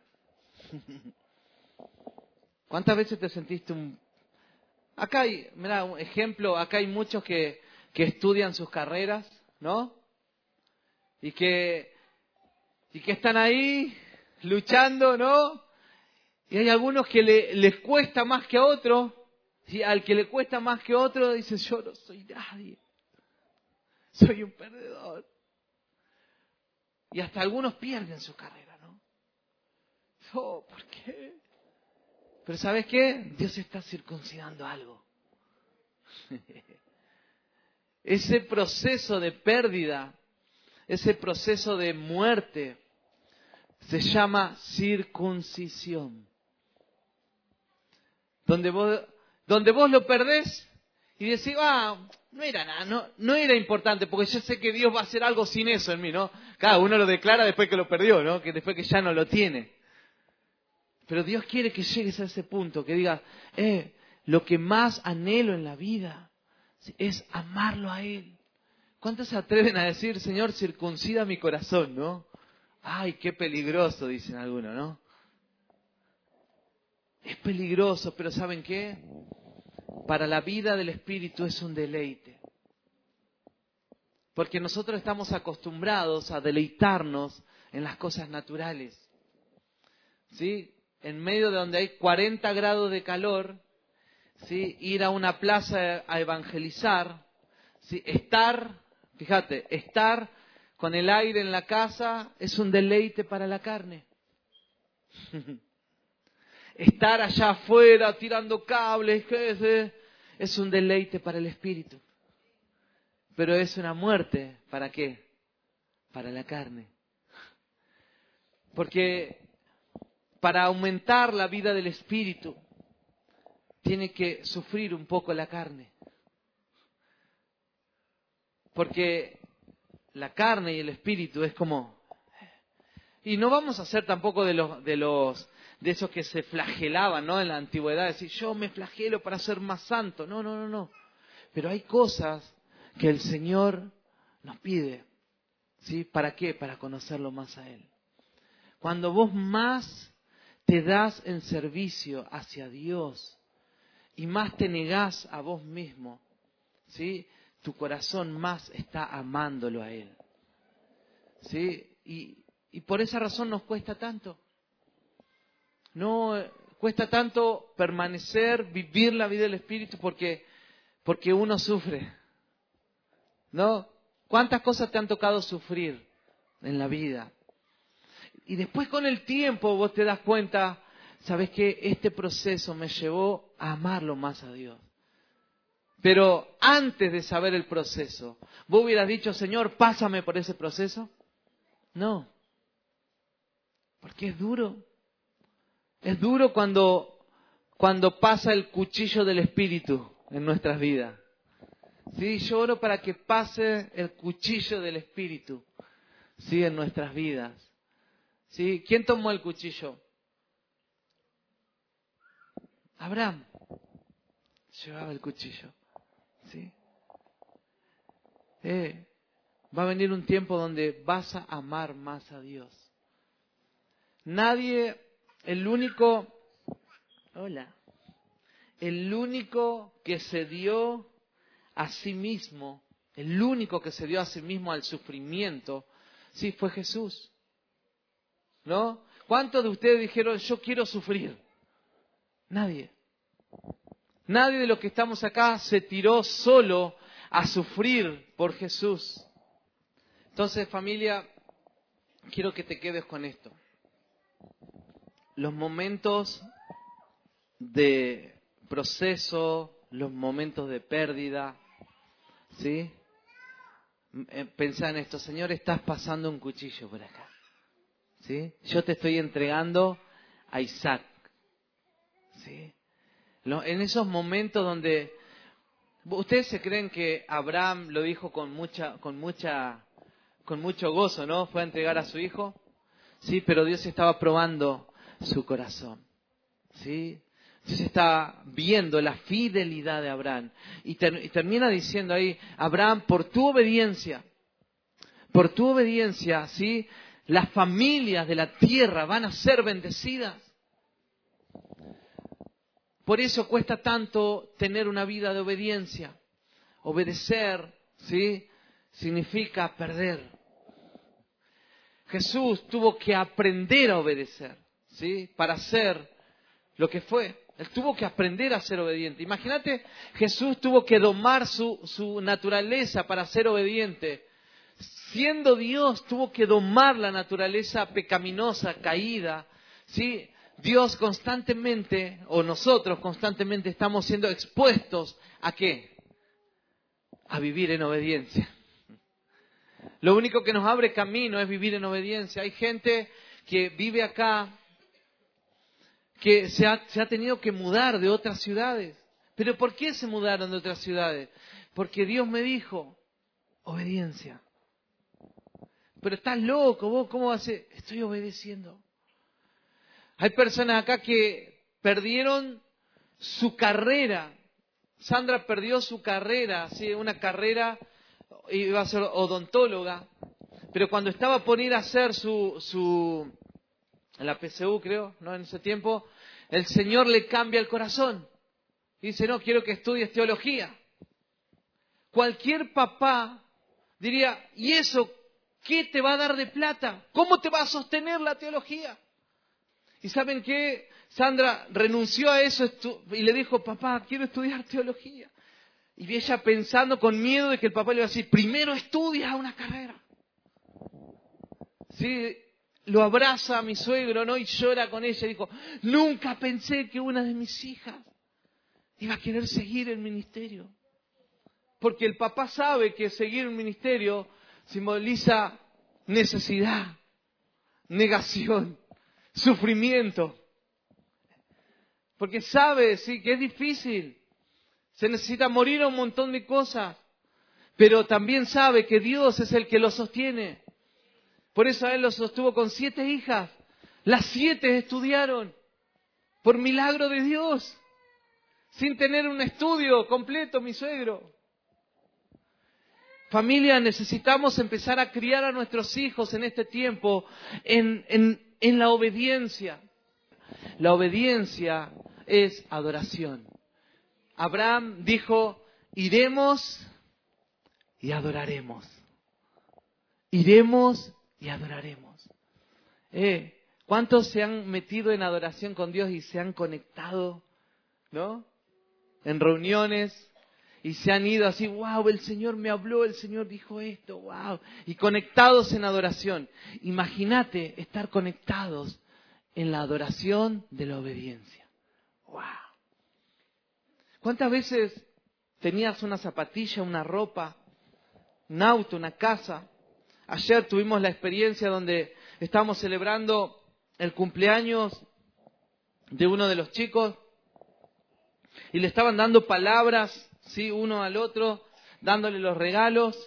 ¿Cuántas 2.69 2.95
veces 2.95 3.19
te 3.19 3.27
sentiste 3.27 3.73
un... 3.73 3.99
Acá 4.95 5.21
hay, 5.21 5.49
mira, 5.55 5.83
un 5.83 5.99
ejemplo, 5.99 6.57
acá 6.57 6.77
hay 6.77 6.87
muchos 6.87 7.21
que, 7.25 7.59
estudian 7.93 8.53
sus 8.53 8.69
carreras, 8.69 9.29
¿no? 9.61 9.95
Y 11.21 11.31
que, 11.31 11.95
y 12.91 12.99
que 12.99 13.13
están 13.13 13.37
ahí 13.37 13.95
luchando, 14.43 15.17
¿no? 15.17 15.63
Y 16.49 16.57
hay 16.57 16.67
algunos 16.67 17.07
que 17.07 17.21
le, 17.21 17.53
les 17.53 17.79
cuesta 17.79 18.25
más 18.25 18.45
que 18.47 18.57
a 18.57 18.65
otros, 18.65 19.13
y 19.67 19.83
al 19.83 20.03
que 20.03 20.15
le 20.15 20.27
cuesta 20.27 20.59
más 20.59 20.83
que 20.83 20.93
a 20.93 20.97
otro 20.97 21.31
dice, 21.31 21.55
yo 21.55 21.81
no 21.81 21.95
soy 21.95 22.25
nadie, 22.25 22.77
soy 24.11 24.43
un 24.43 24.51
perdedor. 24.51 25.25
Y 27.13 27.21
hasta 27.21 27.41
algunos 27.41 27.75
pierden 27.75 28.19
su 28.19 28.35
carrera, 28.35 28.77
¿no? 28.79 28.99
Oh, 30.33 30.65
¿por 30.65 30.83
qué? 30.85 31.39
Pero 32.45 32.57
¿sabes 32.57 32.85
qué? 32.87 33.33
Dios 33.37 33.57
está 33.57 33.81
circuncidando 33.81 34.65
algo. 34.65 35.05
Ese 38.03 38.41
proceso 38.41 39.19
de 39.19 39.31
pérdida, 39.31 40.13
ese 40.87 41.13
proceso 41.13 41.77
de 41.77 41.93
muerte, 41.93 42.77
se 43.81 43.99
llama 43.99 44.55
circuncisión. 44.57 46.27
Donde 48.45 48.69
vos, 48.69 49.01
donde 49.45 49.71
vos 49.71 49.89
lo 49.89 50.05
perdés 50.05 50.67
y 51.19 51.29
decís, 51.29 51.55
ah, 51.59 51.97
no 52.31 52.43
era 52.43 52.65
nada, 52.65 52.85
no, 52.85 53.05
no 53.17 53.35
era 53.35 53.55
importante, 53.55 54.07
porque 54.07 54.31
yo 54.31 54.39
sé 54.39 54.59
que 54.59 54.71
Dios 54.71 54.93
va 54.93 55.01
a 55.01 55.03
hacer 55.03 55.23
algo 55.23 55.45
sin 55.45 55.67
eso 55.67 55.91
en 55.91 56.01
mí, 56.01 56.11
¿no? 56.11 56.31
Cada 56.57 56.79
uno 56.79 56.97
lo 56.97 57.05
declara 57.05 57.45
después 57.45 57.69
que 57.69 57.77
lo 57.77 57.87
perdió, 57.87 58.23
¿no? 58.23 58.41
Que 58.41 58.51
después 58.51 58.75
que 58.75 58.83
ya 58.83 59.01
no 59.01 59.13
lo 59.13 59.27
tiene. 59.27 59.71
Pero 61.07 61.23
Dios 61.23 61.43
quiere 61.45 61.71
que 61.71 61.83
llegues 61.83 62.19
a 62.19 62.23
ese 62.23 62.43
punto, 62.43 62.85
que 62.85 62.95
digas, 62.95 63.21
eh, 63.55 63.93
lo 64.25 64.43
que 64.45 64.57
más 64.57 65.01
anhelo 65.03 65.53
en 65.53 65.63
la 65.63 65.75
vida 65.75 66.30
es 66.97 67.25
amarlo 67.31 67.91
a 67.91 68.01
Él. 68.01 68.37
¿Cuántos 68.99 69.29
se 69.29 69.37
atreven 69.37 69.77
a 69.77 69.85
decir, 69.85 70.19
Señor, 70.19 70.51
circuncida 70.51 71.25
mi 71.25 71.37
corazón, 71.37 71.95
no? 71.95 72.25
Ay, 72.81 73.13
qué 73.13 73.33
peligroso, 73.33 74.07
dicen 74.07 74.35
algunos, 74.35 74.75
¿no? 74.75 74.99
Es 77.23 77.37
peligroso, 77.37 78.15
pero 78.15 78.31
¿saben 78.31 78.63
qué? 78.63 78.97
para 80.07 80.27
la 80.27 80.41
vida 80.41 80.75
del 80.75 80.89
Espíritu 80.89 81.45
es 81.45 81.61
un 81.61 81.73
deleite. 81.73 82.39
Porque 84.33 84.59
nosotros 84.59 84.97
estamos 84.97 85.31
acostumbrados 85.31 86.31
a 86.31 86.41
deleitarnos 86.41 87.43
en 87.71 87.83
las 87.83 87.97
cosas 87.97 88.29
naturales. 88.29 88.97
¿Sí? 90.31 90.73
En 91.01 91.19
medio 91.19 91.51
de 91.51 91.57
donde 91.57 91.77
hay 91.77 91.97
40 91.97 92.51
grados 92.53 92.91
de 92.91 93.03
calor, 93.03 93.55
¿sí? 94.43 94.77
Ir 94.79 95.03
a 95.03 95.09
una 95.09 95.39
plaza 95.39 96.03
a 96.07 96.19
evangelizar. 96.19 97.25
Estar, 97.89 98.79
fíjate, 99.17 99.65
estar 99.69 100.29
con 100.77 100.95
el 100.95 101.09
aire 101.09 101.41
en 101.41 101.51
la 101.51 101.65
casa 101.65 102.31
es 102.39 102.57
un 102.57 102.71
deleite 102.71 103.23
para 103.23 103.47
la 103.47 103.59
carne. 103.59 104.05
estar 106.75 107.21
allá 107.21 107.51
afuera 107.51 108.17
tirando 108.17 108.65
cables, 108.65 109.25
es 110.39 110.57
un 110.57 110.69
deleite 110.69 111.19
para 111.19 111.37
el 111.37 111.47
espíritu. 111.47 111.99
Pero 113.35 113.55
es 113.55 113.77
una 113.77 113.93
muerte, 113.93 114.57
¿para 114.69 114.91
qué? 114.91 115.23
Para 116.11 116.31
la 116.31 116.43
carne. 116.43 116.87
Porque 118.73 119.39
para 120.39 120.63
aumentar 120.63 121.33
la 121.33 121.47
vida 121.47 121.73
del 121.73 121.87
espíritu, 121.87 122.55
tiene 123.81 124.11
que 124.11 124.45
sufrir 124.45 124.93
un 124.93 125.05
poco 125.05 125.33
la 125.33 125.47
carne. 125.47 125.91
Porque 128.73 129.39
la 130.13 130.33
carne 130.33 130.73
y 130.73 130.79
el 130.79 130.89
espíritu 130.89 131.43
es 131.43 131.53
como... 131.53 131.99
Y 133.23 133.37
no 133.37 133.49
vamos 133.49 133.79
a 133.79 133.85
ser 133.85 134.05
tampoco 134.05 134.43
de 134.43 134.53
los, 134.53 134.83
de 134.83 134.97
los 134.97 135.47
de 135.81 135.91
esos 135.91 136.09
que 136.11 136.23
se 136.23 136.43
flagelaban, 136.43 137.25
¿no? 137.25 137.41
En 137.41 137.47
la 137.47 137.57
antigüedad, 137.57 138.05
decir, 138.05 138.29
yo 138.29 138.53
me 138.53 138.69
flagelo 138.69 139.21
para 139.21 139.39
ser 139.39 139.59
más 139.59 139.81
santo. 139.81 140.27
No, 140.27 140.41
no, 140.41 140.55
no, 140.55 140.69
no. 140.69 140.91
Pero 141.53 141.69
hay 141.69 141.81
cosas 141.81 142.55
que 142.99 143.09
el 143.09 143.19
Señor 143.19 143.91
nos 144.43 144.57
pide, 144.59 145.03
¿sí? 145.79 146.03
¿Para 146.03 146.35
qué? 146.35 146.53
Para 146.53 146.77
conocerlo 146.77 147.31
más 147.31 147.57
a 147.57 147.67
Él. 147.67 147.83
Cuando 148.79 149.11
vos 149.11 149.33
más 149.33 150.13
te 150.65 150.83
das 150.83 151.21
en 151.25 151.41
servicio 151.41 152.27
hacia 152.31 152.69
Dios 152.69 153.40
y 154.21 154.27
más 154.27 154.55
te 154.55 154.69
negás 154.69 155.27
a 155.31 155.41
vos 155.41 155.63
mismo, 155.63 156.21
¿sí? 156.89 157.25
Tu 157.63 157.73
corazón 157.73 158.31
más 158.31 158.69
está 158.69 159.05
amándolo 159.05 159.81
a 159.81 159.91
Él. 159.91 160.15
¿Sí? 161.41 161.89
Y, 162.05 162.37
y 162.71 162.81
por 162.81 163.01
esa 163.01 163.17
razón 163.17 163.49
nos 163.49 163.63
cuesta 163.63 163.95
tanto. 163.95 164.37
No 165.95 166.35
cuesta 166.77 167.09
tanto 167.09 167.73
permanecer, 167.75 168.65
vivir 168.65 169.11
la 169.11 169.25
vida 169.25 169.41
del 169.41 169.55
Espíritu 169.55 169.97
porque, 169.97 170.45
porque 171.01 171.33
uno 171.33 171.57
sufre. 171.57 172.13
¿No? 173.51 173.87
¿Cuántas 174.27 174.61
cosas 174.61 174.91
te 174.91 174.99
han 174.99 175.07
tocado 175.07 175.41
sufrir 175.41 176.07
en 176.61 176.77
la 176.77 176.85
vida? 176.85 177.31
Y 178.45 178.55
después 178.55 178.87
con 178.87 179.03
el 179.07 179.25
tiempo 179.25 179.75
vos 179.77 179.95
te 179.95 180.03
das 180.03 180.19
cuenta, 180.19 180.79
sabes 181.21 181.49
que 181.51 181.79
este 181.81 182.11
proceso 182.11 182.73
me 182.75 182.87
llevó 182.87 183.53
a 183.57 183.73
amarlo 183.73 184.15
más 184.15 184.43
a 184.43 184.51
Dios. 184.51 184.79
Pero 186.01 186.57
antes 186.59 187.11
de 187.11 187.21
saber 187.21 187.53
el 187.53 187.65
proceso, 187.65 188.37
¿vos 188.67 188.83
hubieras 188.83 189.07
dicho, 189.07 189.33
Señor, 189.33 189.77
pásame 189.77 190.23
por 190.23 190.37
ese 190.37 190.55
proceso? 190.55 191.09
No. 191.93 192.27
Porque 193.99 194.29
es 194.29 194.39
duro. 194.39 194.77
Es 196.01 196.19
duro 196.19 196.53
cuando, 196.53 197.19
cuando 197.77 198.19
pasa 198.19 198.51
el 198.51 198.69
cuchillo 198.69 199.23
del 199.23 199.39
Espíritu 199.39 200.11
en 200.31 200.43
nuestras 200.43 200.79
vidas. 200.79 201.21
Sí, 202.17 202.39
yo 202.39 202.59
oro 202.59 202.79
para 202.79 203.01
que 203.01 203.13
pase 203.13 203.89
el 203.93 204.11
cuchillo 204.13 204.81
del 204.81 204.97
Espíritu, 204.97 205.63
sí, 206.37 206.63
en 206.63 206.75
nuestras 206.75 207.13
vidas. 207.13 207.53
Sí, 208.49 208.83
¿quién 208.85 209.05
tomó 209.05 209.31
el 209.31 209.41
cuchillo? 209.41 209.97
Abraham 213.01 213.43
llevaba 214.85 215.11
el 215.11 215.19
cuchillo, 215.19 215.73
sí. 216.51 216.71
Eh, 218.61 219.07
va 219.75 219.83
a 219.83 219.87
venir 219.87 220.11
un 220.11 220.23
tiempo 220.23 220.55
donde 220.55 221.01
vas 221.03 221.35
a 221.35 221.45
amar 221.49 221.95
más 221.95 222.31
a 222.31 222.39
Dios. 222.41 222.71
Nadie 224.23 225.01
el 225.45 225.67
único, 225.67 226.27
hola, 227.33 227.75
el 228.79 229.11
único 229.11 229.99
que 230.03 230.19
se 230.19 230.45
dio 230.45 231.09
a 231.73 231.89
sí 231.89 232.13
mismo, 232.13 232.83
el 233.15 233.41
único 233.41 233.81
que 233.81 233.89
se 233.89 234.05
dio 234.05 234.21
a 234.21 234.25
sí 234.25 234.43
mismo 234.43 234.71
al 234.71 234.83
sufrimiento, 234.83 235.85
sí 236.33 236.51
fue 236.51 236.69
Jesús. 236.69 237.31
¿No? 238.63 239.03
¿Cuántos 239.27 239.63
de 239.63 239.69
ustedes 239.69 240.01
dijeron, 240.01 240.37
yo 240.37 240.61
quiero 240.61 240.85
sufrir? 240.85 241.35
Nadie. 242.51 242.91
Nadie 244.27 244.59
de 244.59 244.67
los 244.67 244.77
que 244.77 244.87
estamos 244.87 245.23
acá 245.23 245.57
se 245.57 245.81
tiró 245.81 246.23
solo 246.23 246.95
a 247.31 247.47
sufrir 247.47 248.33
por 248.37 248.53
Jesús. 248.53 249.25
Entonces, 250.29 250.69
familia, 250.69 251.27
quiero 252.31 252.53
que 252.53 252.63
te 252.63 252.79
quedes 252.79 253.05
con 253.05 253.25
esto 253.25 253.51
los 255.35 255.53
momentos 255.53 256.39
de 257.57 258.35
proceso, 258.69 259.75
los 259.89 260.11
momentos 260.11 260.69
de 260.69 260.79
pérdida, 260.79 261.55
¿sí? 262.57 262.91
Eh, 264.29 264.45
pensá 264.55 264.89
en 264.89 264.97
esto, 264.97 265.17
Señor, 265.17 265.51
estás 265.51 265.81
pasando 265.81 266.29
un 266.29 266.39
cuchillo 266.39 266.89
por 266.89 267.01
acá, 267.01 267.27
¿sí? 268.19 268.53
Yo 268.65 268.83
te 268.83 268.91
estoy 268.91 269.17
entregando 269.17 269.97
a 270.51 270.61
Isaac, 270.61 271.01
¿sí? 272.43 272.73
En 273.45 273.81
esos 273.81 274.05
momentos 274.05 274.63
donde 274.63 275.11
ustedes 276.05 276.47
se 276.47 276.61
creen 276.61 276.89
que 276.89 277.25
Abraham 277.27 277.89
lo 277.89 278.03
dijo 278.03 278.31
con 278.31 278.51
mucha, 278.51 278.97
con 278.97 279.19
mucha, 279.19 279.79
con 280.45 280.61
mucho 280.61 280.91
gozo, 280.91 281.25
¿no? 281.25 281.47
Fue 281.47 281.61
a 281.61 281.65
entregar 281.65 281.97
a 281.97 282.05
su 282.05 282.19
hijo, 282.19 282.53
sí, 283.19 283.41
pero 283.41 283.65
Dios 283.65 283.85
estaba 283.85 284.19
probando 284.19 284.87
su 285.21 285.45
corazón, 285.45 285.99
sí. 286.75 287.19
Dios 287.63 287.79
está 287.79 288.41
viendo 288.45 288.99
la 289.01 289.13
fidelidad 289.13 290.01
de 290.01 290.09
Abraham 290.09 290.49
y, 290.83 290.91
y 290.93 291.29
termina 291.29 291.69
diciendo 291.69 292.13
ahí, 292.13 292.37
Abraham, 292.57 293.01
por 293.01 293.25
tu 293.25 293.49
obediencia, 293.49 294.23
por 295.31 295.49
tu 295.49 295.67
obediencia, 295.67 296.47
sí, 296.47 296.87
las 297.27 297.49
familias 297.49 298.27
de 298.27 298.35
la 298.35 298.53
tierra 298.53 299.05
van 299.05 299.25
a 299.25 299.31
ser 299.31 299.61
bendecidas. 299.63 300.35
Por 303.11 303.19
eso 303.19 303.45
cuesta 303.45 303.75
tanto 303.75 304.53
tener 304.57 304.87
una 304.87 305.03
vida 305.03 305.33
de 305.33 305.41
obediencia. 305.41 306.17
Obedecer, 306.83 307.61
¿sí? 307.97 308.47
Significa 308.91 309.75
perder. 309.75 310.31
Jesús 312.07 312.65
tuvo 312.69 312.97
que 312.97 313.13
aprender 313.13 313.91
a 313.91 313.99
obedecer, 313.99 314.57
¿sí? 314.91 315.29
Para 315.35 315.57
ser 315.57 316.09
lo 316.77 316.89
que 316.89 317.01
fue. 317.01 317.37
Él 317.57 317.67
tuvo 317.71 317.93
que 317.97 318.05
aprender 318.05 318.53
a 318.53 318.61
ser 318.61 318.79
obediente. 318.79 319.21
Imagínate, 319.21 319.83
Jesús 320.13 320.61
tuvo 320.61 320.85
que 320.85 320.97
domar 320.97 321.47
su, 321.47 321.81
su 321.83 322.21
naturaleza 322.21 323.05
para 323.07 323.25
ser 323.25 323.49
obediente 323.49 324.25
siendo 325.11 325.57
Dios, 325.57 326.05
tuvo 326.05 326.31
que 326.31 326.45
domar 326.45 326.95
la 326.95 327.11
naturaleza 327.11 327.87
pecaminosa, 327.87 328.75
caída. 328.75 329.45
¿sí? 329.87 330.30
Dios 330.61 330.95
constantemente, 330.95 332.19
o 332.27 332.43
nosotros 332.43 332.99
constantemente 332.99 333.69
estamos 333.69 334.05
siendo 334.05 334.29
expuestos 334.29 335.17
a 335.41 335.51
qué? 335.53 335.95
A 337.27 337.39
vivir 337.39 337.71
en 337.71 337.81
obediencia. 337.81 338.47
Lo 340.01 340.15
único 340.15 340.43
que 340.43 340.53
nos 340.53 340.65
abre 340.65 340.93
camino 340.93 341.39
es 341.39 341.47
vivir 341.47 341.73
en 341.73 341.85
obediencia. 341.85 342.43
Hay 342.43 342.51
gente 342.51 343.09
que 343.45 343.69
vive 343.69 344.03
acá, 344.03 344.55
que 346.19 346.49
se 346.49 346.67
ha, 346.67 346.79
tenido 347.07 347.41
que 347.41 347.51
mudar 347.51 347.99
de 347.99 348.09
otras 348.09 348.39
ciudades. 348.41 348.95
¿Pero 349.35 349.57
por 349.57 349.75
qué 349.75 349.93
se 349.93 350.05
mudaron 350.05 350.51
de 350.51 350.57
otras 350.57 350.79
ciudades? 350.79 351.29
Porque 351.73 352.05
Dios 352.05 352.27
me 352.27 352.41
dijo, 352.41 352.95
obediencia. 353.63 354.41
Pero 356.01 356.15
estás 356.15 356.39
loco, 356.39 356.89
vos, 356.89 357.07
¿cómo 357.07 357.27
vas 357.27 357.47
a 357.47 357.51
Estoy 357.51 358.01
obedeciendo. 358.03 358.79
Hay 360.21 360.29
personas 360.29 360.83
acá 360.83 361.01
que 361.01 361.63
perdieron 361.81 362.61
su 363.17 363.55
carrera. 363.55 364.31
Sandra 364.99 365.47
perdió 365.47 365.81
su 365.81 366.03
carrera, 366.03 366.69
¿sí? 366.69 366.93
una 366.93 367.19
carrera, 367.19 367.79
iba 368.49 368.81
a 368.81 368.85
ser 368.85 369.01
odontóloga, 369.01 370.07
pero 370.71 370.87
cuando 370.91 371.09
estaba 371.09 371.43
por 371.43 371.59
ir 371.59 371.73
a 371.73 371.79
hacer 371.79 372.13
su, 372.13 372.55
su, 372.59 373.31
la 374.19 374.37
PCU 374.37 374.79
creo, 374.79 375.15
¿no? 375.21 375.33
En 375.33 375.41
ese 375.41 375.57
tiempo, 375.57 376.07
el 376.49 376.67
Señor 376.67 377.07
le 377.07 377.25
cambia 377.25 377.59
el 377.59 377.67
corazón. 377.67 378.27
Y 379.01 379.07
dice, 379.07 379.25
no, 379.27 379.41
quiero 379.41 379.63
que 379.63 379.71
estudies 379.71 380.11
teología. 380.11 380.71
Cualquier 382.11 382.73
papá 382.73 383.43
diría, 383.97 384.37
¿y 384.55 384.73
eso 384.73 385.09
¿Qué 385.63 385.85
te 385.85 386.01
va 386.01 386.13
a 386.13 386.17
dar 386.17 386.35
de 386.35 386.47
plata? 386.47 387.05
¿Cómo 387.11 387.39
te 387.39 387.49
va 387.49 387.61
a 387.61 387.67
sostener 387.67 388.19
la 388.19 388.35
teología? 388.35 388.97
¿Y 390.01 390.09
saben 390.09 390.41
qué? 390.41 390.89
Sandra 391.09 391.67
renunció 391.71 392.31
a 392.31 392.41
eso 392.41 392.69
y 393.11 393.21
le 393.21 393.33
dijo, 393.33 393.63
papá, 393.63 394.03
quiero 394.07 394.23
estudiar 394.23 394.63
teología. 394.63 395.29
Y 395.97 396.15
ella 396.15 396.41
pensando 396.41 396.99
con 396.99 397.21
miedo 397.21 397.49
de 397.49 397.59
que 397.59 397.67
el 397.67 397.73
papá 397.73 397.91
le 397.91 397.97
iba 397.97 398.05
a 398.05 398.07
decir, 398.07 398.29
primero 398.29 398.73
estudia 398.73 399.35
una 399.35 399.53
carrera. 399.55 400.01
Sí, 401.89 402.35
lo 402.85 403.03
abraza 403.03 403.59
a 403.59 403.61
mi 403.61 403.75
suegro, 403.75 404.25
¿no? 404.25 404.37
Y 404.37 404.45
llora 404.45 404.89
con 404.89 405.03
ella. 405.03 405.27
Dijo, 405.27 405.49
nunca 405.83 406.39
pensé 406.39 406.89
que 406.89 406.99
una 406.99 407.23
de 407.23 407.33
mis 407.33 407.63
hijas 407.63 407.95
iba 408.97 409.15
a 409.15 409.19
querer 409.19 409.47
seguir 409.47 409.89
el 409.89 409.99
ministerio. 409.99 410.69
Porque 411.79 412.05
el 412.05 412.15
papá 412.15 412.47
sabe 412.47 412.93
que 412.93 413.09
seguir 413.09 413.47
un 413.47 413.55
ministerio 413.55 414.27
simboliza 414.65 415.59
necesidad, 416.07 416.97
negación, 417.89 418.77
sufrimiento. 419.33 420.37
Porque 422.17 422.41
sabe, 422.41 422.97
sí, 422.97 423.21
que 423.21 423.33
es 423.33 423.39
difícil. 423.39 424.17
Se 424.93 425.09
necesita 425.09 425.49
morir 425.49 425.81
a 425.81 425.87
un 425.87 425.95
montón 425.95 426.31
de 426.31 426.45
cosas. 426.45 426.97
Pero 427.75 428.05
también 428.05 428.45
sabe 428.45 428.85
que 428.85 428.99
Dios 428.99 429.39
es 429.39 429.51
el 429.53 429.67
que 429.67 429.79
lo 429.79 429.89
sostiene. 429.89 430.61
Por 431.53 431.67
eso 431.67 431.87
a 431.87 431.95
él 431.95 432.01
lo 432.01 432.11
sostuvo 432.11 432.53
con 432.53 432.69
siete 432.69 433.07
hijas. 433.07 433.49
Las 434.03 434.25
siete 434.27 434.77
estudiaron. 434.77 435.53
Por 436.43 436.57
milagro 436.57 437.09
de 437.09 437.21
Dios. 437.23 437.77
Sin 438.71 438.97
tener 438.97 439.27
un 439.27 439.41
estudio 439.41 440.07
completo, 440.07 440.61
mi 440.61 440.73
suegro. 440.73 441.33
Familia, 443.31 443.79
necesitamos 443.79 444.59
empezar 444.59 444.99
a 444.99 445.11
criar 445.11 445.43
a 445.43 445.51
nuestros 445.51 445.95
hijos 445.97 446.33
en 446.33 446.43
este 446.43 446.65
tiempo 446.65 447.25
en, 447.63 448.05
en, 448.09 448.50
la 448.61 448.89
obediencia. 448.89 449.81
La 450.77 450.93
obediencia 450.93 451.91
es 452.25 452.65
adoración. 452.69 453.47
Abraham 454.35 455.03
dijo, 455.03 455.61
iremos 455.93 456.79
y 457.99 458.11
adoraremos. 458.11 458.87
Iremos 460.31 461.13
y 461.39 461.49
adoraremos. 461.49 462.29
Eh, 463.11 463.57
¿Cuántos 463.85 464.29
se 464.29 464.41
han 464.41 464.69
metido 464.69 465.11
en 465.11 465.21
adoración 465.21 465.73
con 465.73 465.91
Dios 465.91 466.09
y 466.09 466.21
se 466.21 466.39
han 466.39 466.53
conectado, 466.53 467.43
¿no? 468.11 468.45
En 469.25 469.39
reuniones, 469.39 470.30
y 470.83 470.95
se 470.95 471.11
han 471.11 471.27
ido 471.27 471.47
así, 471.47 471.67
wow, 471.67 472.07
el 472.09 472.19
Señor 472.21 472.55
me 472.55 472.69
habló, 472.69 473.03
el 473.05 473.13
Señor 473.13 473.47
dijo 473.47 473.79
esto, 473.79 474.19
wow, 474.19 474.59
y 474.85 474.95
conectados 474.95 475.73
en 475.73 475.85
adoración. 475.85 476.49
Imagínate 476.81 477.79
estar 477.79 478.09
conectados 478.09 478.99
en 479.53 479.71
la 479.71 479.81
adoración 479.81 480.65
de 480.71 480.85
la 480.87 480.97
obediencia. 480.97 481.67
Wow. 482.25 482.41
¿Cuántas 484.21 484.49
veces 484.49 485.05
tenías 485.59 486.01
una 486.01 486.17
zapatilla, 486.17 486.81
una 486.81 487.03
ropa, 487.03 487.55
un 488.49 488.63
auto, 488.63 488.97
una 488.97 489.11
casa? 489.11 489.67
Ayer 490.25 490.67
tuvimos 490.67 490.99
la 490.99 491.09
experiencia 491.09 491.69
donde 491.69 492.15
estábamos 492.39 492.79
celebrando 492.79 493.55
el 493.99 494.13
cumpleaños 494.13 494.99
de 496.09 496.25
uno 496.25 496.47
de 496.47 496.55
los 496.55 496.71
chicos 496.71 497.15
y 498.73 498.79
le 498.79 498.87
estaban 498.87 499.15
dando 499.15 499.45
palabras 499.45 500.30
¿sí? 500.51 500.71
uno 500.71 501.03
al 501.03 501.17
otro, 501.17 501.63
dándole 502.01 502.39
los 502.39 502.57
regalos. 502.57 503.17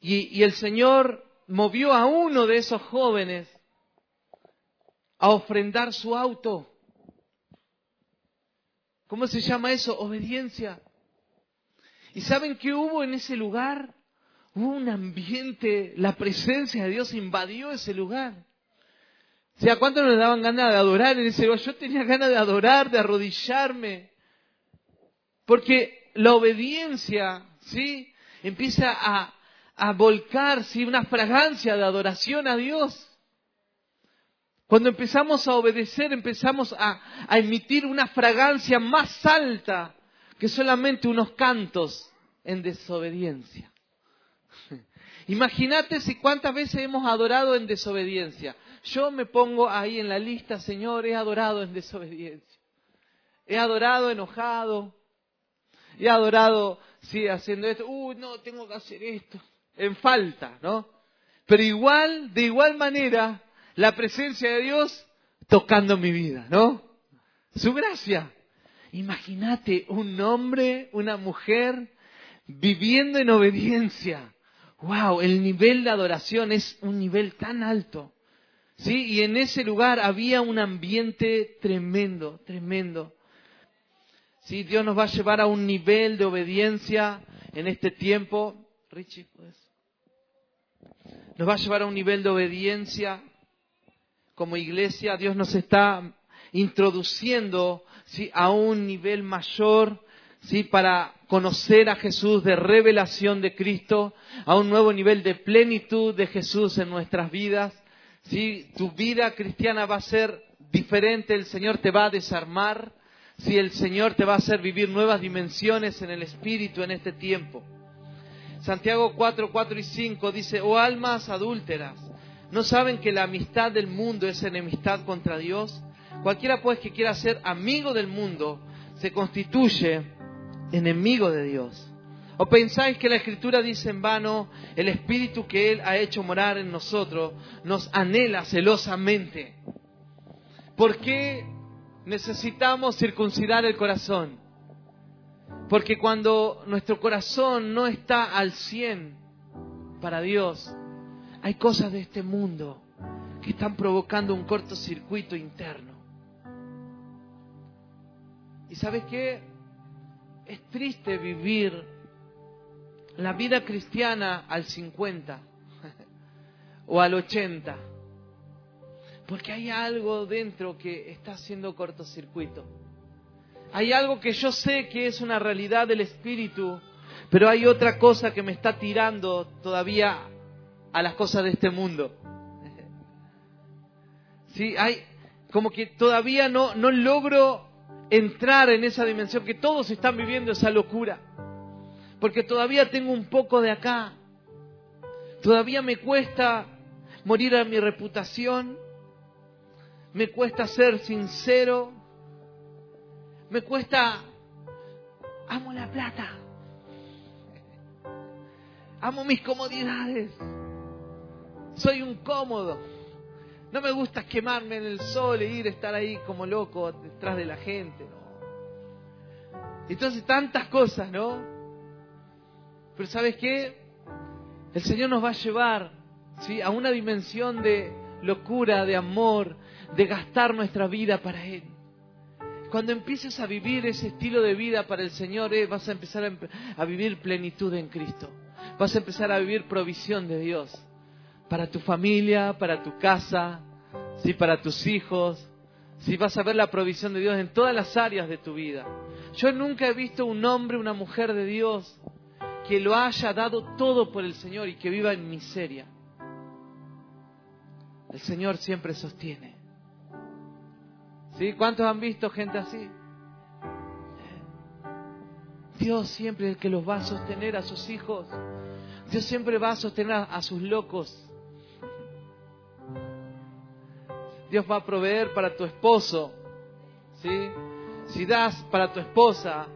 Y, 0.00 0.42
el 0.42 0.52
Señor 0.52 1.24
movió 1.46 1.92
a 1.92 2.06
uno 2.06 2.46
de 2.46 2.56
esos 2.56 2.80
jóvenes 2.82 3.48
a 5.18 5.30
ofrendar 5.30 5.92
su 5.92 6.16
auto. 6.16 6.72
¿Cómo 9.06 9.26
se 9.26 9.40
llama 9.40 9.72
eso? 9.72 9.98
Obediencia. 9.98 10.80
¿Y 12.14 12.22
saben 12.22 12.56
qué 12.56 12.72
hubo 12.72 13.02
en 13.02 13.14
ese 13.14 13.36
lugar? 13.36 13.94
Hubo 14.54 14.68
un 14.68 14.88
ambiente, 14.88 15.94
la 15.96 16.16
presencia 16.16 16.84
de 16.84 16.90
Dios 16.90 17.12
invadió 17.12 17.70
ese 17.72 17.92
lugar. 17.92 18.46
O 19.56 19.60
sea, 19.60 19.76
¿cuánto 19.78 20.02
nos 20.02 20.16
daban 20.16 20.40
ganas 20.40 20.72
de 20.72 20.78
adorar 20.78 21.18
en 21.18 21.26
ese 21.26 21.44
lugar? 21.44 21.60
Yo 21.60 21.76
tenía 21.76 22.04
ganas 22.04 22.30
de 22.30 22.36
adorar, 22.36 22.90
de 22.90 22.98
arrodillarme. 22.98 24.09
Porque 25.50 26.12
la 26.14 26.34
obediencia, 26.34 27.42
¿sí? 27.58 28.14
Empieza 28.40 28.96
a, 28.96 29.34
a 29.74 29.92
volcar, 29.94 30.62
¿sí? 30.62 30.84
Una 30.84 31.02
fragancia 31.06 31.76
de 31.76 31.82
adoración 31.82 32.46
a 32.46 32.54
Dios. 32.56 33.18
Cuando 34.68 34.90
empezamos 34.90 35.48
a 35.48 35.54
obedecer, 35.54 36.12
empezamos 36.12 36.72
a, 36.78 37.00
a, 37.26 37.36
emitir 37.36 37.84
una 37.84 38.06
fragancia 38.06 38.78
más 38.78 39.26
alta 39.26 39.92
que 40.38 40.46
solamente 40.46 41.08
unos 41.08 41.32
cantos 41.32 42.08
en 42.44 42.62
desobediencia. 42.62 43.72
Imagínate 45.26 46.00
si 46.00 46.14
cuántas 46.14 46.54
veces 46.54 46.80
hemos 46.80 47.04
adorado 47.08 47.56
en 47.56 47.66
desobediencia. 47.66 48.54
Yo 48.84 49.10
me 49.10 49.26
pongo 49.26 49.68
ahí 49.68 49.98
en 49.98 50.08
la 50.08 50.20
lista, 50.20 50.60
Señor, 50.60 51.06
he 51.06 51.16
adorado 51.16 51.64
en 51.64 51.74
desobediencia. 51.74 52.60
He 53.46 53.58
adorado 53.58 54.12
enojado, 54.12 54.94
he 56.06 56.10
adorado, 56.10 56.78
sí, 57.02 57.28
haciendo 57.28 57.68
esto, 57.68 57.86
uy, 57.86 58.16
no, 58.16 58.40
tengo 58.40 58.66
que 58.68 58.74
hacer 58.74 59.02
esto, 59.02 59.40
en 59.76 59.96
falta, 59.96 60.58
¿no? 60.62 60.88
Pero 61.46 61.62
igual, 61.62 62.32
de 62.32 62.42
igual 62.42 62.76
manera, 62.76 63.42
la 63.74 63.94
presencia 63.96 64.50
de 64.50 64.62
Dios 64.62 65.06
tocando 65.48 65.96
mi 65.96 66.12
vida, 66.12 66.46
¿no? 66.48 66.82
Su 67.54 67.74
gracia. 67.74 68.32
Imagínate 68.92 69.84
un 69.88 70.20
hombre, 70.20 70.88
una 70.92 71.16
mujer 71.16 71.92
viviendo 72.46 73.18
en 73.18 73.30
obediencia. 73.30 74.32
Wow, 74.80 75.20
el 75.20 75.42
nivel 75.42 75.84
de 75.84 75.90
adoración 75.90 76.52
es 76.52 76.78
un 76.80 76.98
nivel 76.98 77.34
tan 77.34 77.62
alto. 77.62 78.12
¿Sí? 78.76 79.04
Y 79.06 79.22
en 79.22 79.36
ese 79.36 79.62
lugar 79.62 80.00
había 80.00 80.40
un 80.40 80.58
ambiente 80.58 81.58
tremendo, 81.60 82.40
tremendo. 82.46 83.14
¿Sí? 84.50 84.64
Dios 84.64 84.84
nos 84.84 84.98
va 84.98 85.04
a 85.04 85.06
llevar 85.06 85.40
a 85.40 85.46
un 85.46 85.64
nivel 85.64 86.18
de 86.18 86.24
obediencia 86.24 87.20
en 87.52 87.68
este 87.68 87.92
tiempo. 87.92 88.56
Richie, 88.90 89.28
pues. 89.36 89.54
Nos 91.36 91.48
va 91.48 91.54
a 91.54 91.56
llevar 91.56 91.82
a 91.82 91.86
un 91.86 91.94
nivel 91.94 92.24
de 92.24 92.30
obediencia 92.30 93.22
como 94.34 94.56
iglesia. 94.56 95.16
Dios 95.16 95.36
nos 95.36 95.54
está 95.54 96.02
introduciendo 96.50 97.84
a 98.32 98.50
un 98.50 98.88
nivel 98.88 99.22
mayor 99.22 100.04
¿sí? 100.40 100.64
para 100.64 101.14
conocer 101.28 101.88
a 101.88 101.94
Jesús, 101.94 102.42
de 102.42 102.56
revelación 102.56 103.40
de 103.40 103.54
Cristo, 103.54 104.14
a 104.44 104.56
un 104.56 104.68
nuevo 104.68 104.92
nivel 104.92 105.22
de 105.22 105.36
plenitud 105.36 106.12
de 106.12 106.26
Jesús 106.26 106.76
en 106.78 106.90
nuestras 106.90 107.30
vidas. 107.30 107.72
¿sí? 108.22 108.68
Tu 108.76 108.90
vida 108.90 109.30
cristiana 109.36 109.86
va 109.86 109.94
a 109.94 110.00
ser 110.00 110.42
diferente, 110.72 111.36
el 111.36 111.44
Señor 111.44 111.78
te 111.78 111.92
va 111.92 112.06
a 112.06 112.10
desarmar, 112.10 112.98
si 113.40 113.56
el 113.56 113.70
Señor 113.72 114.14
te 114.14 114.24
va 114.24 114.34
a 114.34 114.38
hacer 114.38 114.60
vivir 114.60 114.88
nuevas 114.88 115.20
dimensiones 115.20 116.00
en 116.02 116.10
el 116.10 116.22
Espíritu 116.22 116.82
en 116.82 116.90
este 116.90 117.12
tiempo. 117.12 117.62
Santiago 118.60 119.14
4, 119.14 119.50
4 119.50 119.78
y 119.78 119.82
5 119.82 120.32
dice, 120.32 120.60
oh 120.60 120.76
almas 120.76 121.28
adúlteras, 121.30 121.96
¿no 122.50 122.62
saben 122.62 122.98
que 122.98 123.12
la 123.12 123.22
amistad 123.22 123.72
del 123.72 123.86
mundo 123.86 124.28
es 124.28 124.42
enemistad 124.42 125.04
contra 125.06 125.38
Dios? 125.38 125.82
Cualquiera 126.22 126.60
pues 126.60 126.78
que 126.80 126.90
quiera 126.90 127.14
ser 127.14 127.40
amigo 127.42 127.94
del 127.94 128.06
mundo 128.06 128.60
se 128.96 129.12
constituye 129.12 130.02
enemigo 130.72 131.30
de 131.30 131.44
Dios. 131.44 131.86
¿O 132.36 132.46
pensáis 132.46 132.98
que 132.98 133.08
la 133.08 133.16
Escritura 133.16 133.62
dice 133.62 133.90
en 133.90 134.02
vano, 134.02 134.50
el 134.76 134.88
Espíritu 134.88 135.46
que 135.46 135.72
Él 135.72 135.80
ha 135.82 135.96
hecho 135.96 136.22
morar 136.22 136.58
en 136.58 136.70
nosotros 136.70 137.32
nos 137.64 137.88
anhela 137.92 138.44
celosamente? 138.44 139.54
¿Por 140.76 140.98
qué 140.98 141.44
necesitamos 142.04 142.96
circuncidar 142.96 143.64
el 143.64 143.76
corazón? 143.76 144.38
Porque 145.68 145.98
cuando 145.98 146.64
nuestro 146.66 146.98
corazón 147.00 147.74
no 147.74 147.86
está 147.86 148.36
al 148.36 148.52
cien 148.52 149.14
para 150.00 150.20
Dios, 150.20 150.74
hay 151.42 151.54
cosas 151.54 151.92
de 151.92 152.00
este 152.00 152.22
mundo 152.22 152.82
que 153.40 153.50
están 153.50 153.76
provocando 153.76 154.34
un 154.34 154.44
cortocircuito 154.44 155.36
interno. 155.36 155.92
¿Y 158.68 158.74
sabes 158.74 159.04
qué? 159.04 159.40
Es 160.46 160.60
triste 160.70 161.18
vivir 161.18 161.72
la 163.16 163.32
vida 163.32 163.64
cristiana 163.64 164.44
al 164.48 164.64
50 164.64 165.38
o 166.86 167.00
al 167.00 167.14
80, 167.14 167.76
porque 169.30 169.52
hay 169.52 169.70
algo 169.70 170.26
dentro 170.26 170.76
que 170.76 171.12
está 171.12 171.34
haciendo 171.34 171.72
cortocircuito. 171.76 172.64
Hay 173.72 173.92
algo 173.92 174.18
que 174.18 174.32
yo 174.32 174.50
sé 174.50 174.88
que 174.88 175.06
es 175.06 175.20
una 175.20 175.38
realidad 175.38 175.86
del 175.86 176.00
espíritu, 176.00 176.80
pero 177.30 177.48
hay 177.48 177.64
otra 177.64 177.96
cosa 177.96 178.34
que 178.34 178.42
me 178.42 178.50
está 178.50 178.76
tirando 178.76 179.46
todavía 179.62 180.18
a 180.92 181.00
las 181.00 181.14
cosas 181.14 181.44
de 181.44 181.50
este 181.50 181.70
mundo. 181.70 182.12
Sí, 184.52 184.74
hay 184.76 184.96
como 185.52 185.70
que 185.70 185.86
todavía 185.86 186.48
no, 186.48 186.74
no 186.74 186.90
logro 186.90 187.68
entrar 188.10 188.68
en 188.68 188.82
esa 188.82 189.04
dimensión 189.04 189.44
que 189.44 189.54
todos 189.54 189.88
están 189.92 190.16
viviendo 190.16 190.50
esa 190.50 190.70
locura. 190.70 191.20
Porque 192.18 192.42
todavía 192.42 192.90
tengo 192.90 193.12
un 193.12 193.26
poco 193.26 193.60
de 193.60 193.70
acá. 193.70 194.12
Todavía 195.40 195.82
me 195.82 195.98
cuesta 195.98 196.66
morir 197.24 197.54
a 197.54 197.64
mi 197.64 197.78
reputación. 197.78 198.89
Me 200.12 200.28
cuesta 200.28 200.66
ser 200.66 200.98
sincero. 201.00 201.92
Me 203.50 203.62
cuesta... 203.62 204.20
Amo 205.48 205.72
la 205.72 205.90
plata. 205.90 206.30
Amo 209.00 209.24
mis 209.24 209.40
comodidades. 209.42 210.30
Soy 211.74 212.02
un 212.02 212.16
cómodo. 212.16 212.78
No 213.72 213.80
me 213.80 213.90
gusta 213.92 214.26
quemarme 214.26 214.76
en 214.76 214.84
el 214.84 215.00
sol 215.00 215.40
e 215.42 215.46
ir 215.46 215.66
a 215.66 215.70
estar 215.70 215.94
ahí 215.94 216.18
como 216.26 216.44
loco 216.44 216.92
detrás 216.92 217.36
de 217.36 217.44
la 217.44 217.56
gente. 217.56 218.04
Entonces 219.88 220.24
tantas 220.24 220.68
cosas, 220.68 221.10
¿no? 221.10 221.40
Pero 222.96 223.08
¿sabes 223.08 223.36
qué? 223.36 223.76
El 224.74 224.82
Señor 224.82 225.10
nos 225.10 225.22
va 225.22 225.30
a 225.30 225.32
llevar 225.32 225.92
¿sí? 226.40 226.60
a 226.60 226.70
una 226.70 226.90
dimensión 226.90 227.62
de 227.62 227.92
locura, 228.22 228.84
de 228.84 228.96
amor, 228.96 229.56
de 229.96 230.06
gastar 230.06 230.54
nuestra 230.54 230.86
vida 230.86 231.18
para 231.18 231.44
Él. 231.44 231.62
Cuando 232.70 232.92
empieces 232.92 233.40
a 233.40 233.46
vivir 233.46 233.84
ese 233.86 234.08
estilo 234.08 234.40
de 234.42 234.54
vida 234.54 234.86
para 234.86 235.02
el 235.02 235.10
Señor, 235.10 235.52
eh, 235.52 235.66
vas 235.66 235.88
a 235.88 235.92
empezar 235.92 236.24
a, 236.76 236.84
vivir 236.84 237.20
plenitud 237.20 237.74
en 237.74 237.88
Cristo. 237.88 238.30
Vas 238.78 238.94
a 238.94 238.98
empezar 238.98 239.32
a 239.32 239.40
vivir 239.40 239.64
provisión 239.64 240.28
de 240.28 240.38
Dios 240.38 240.72
para 241.48 241.68
tu 241.68 241.80
familia, 241.80 242.56
para 242.56 242.82
tu 242.82 242.96
casa, 242.98 243.60
sí, 244.22 244.34
para 244.34 244.62
tus 244.62 244.86
hijos. 244.86 245.44
Sí, 245.98 246.16
vas 246.16 246.36
a 246.36 246.44
ver 246.44 246.54
la 246.54 246.70
provisión 246.70 247.12
de 247.12 247.20
Dios 247.20 247.36
en 247.38 247.52
todas 247.52 247.74
las 247.74 247.96
áreas 247.96 248.28
de 248.28 248.38
tu 248.38 248.54
vida. 248.54 248.86
Yo 249.34 249.50
nunca 249.52 249.88
he 249.88 249.92
visto 249.92 250.24
un 250.24 250.44
hombre, 250.44 250.78
una 250.78 250.92
mujer 250.92 251.34
de 251.34 251.44
Dios 251.44 252.00
que 252.68 252.78
lo 252.78 252.94
haya 252.94 253.32
dado 253.32 253.76
todo 253.76 254.12
por 254.12 254.24
el 254.24 254.34
Señor 254.34 254.68
y 254.68 254.76
que 254.76 254.90
viva 254.90 255.12
en 255.12 255.28
miseria. 255.28 255.86
El 258.12 258.20
Señor 258.20 258.56
siempre 258.58 258.94
sostiene. 258.94 259.59
¿Sí? 261.40 261.54
¿Cuántos 261.54 261.86
han 261.86 261.98
visto 261.98 262.28
gente 262.28 262.58
así? 262.58 262.90
Dios 265.78 266.10
siempre 266.10 266.50
es 266.50 266.54
el 266.56 266.60
que 266.60 266.68
los 266.68 266.86
va 266.86 266.96
a 266.96 267.02
sostener 267.02 267.56
a 267.56 267.62
sus 267.62 267.88
hijos. 267.88 268.26
Dios 269.10 269.24
siempre 269.24 269.56
va 269.56 269.70
a 269.70 269.76
sostener 269.76 270.26
a 270.30 270.42
sus 270.42 270.60
locos. 270.60 271.26
Dios 274.50 274.66
va 274.70 274.76
a 274.76 274.84
proveer 274.84 275.32
para 275.32 275.56
tu 275.56 275.64
esposo, 275.64 276.30
¿sí? 277.22 277.50
Si 278.08 278.26
das 278.26 278.62
para 278.70 278.92
tu 278.92 279.00
esposa, 279.00 279.66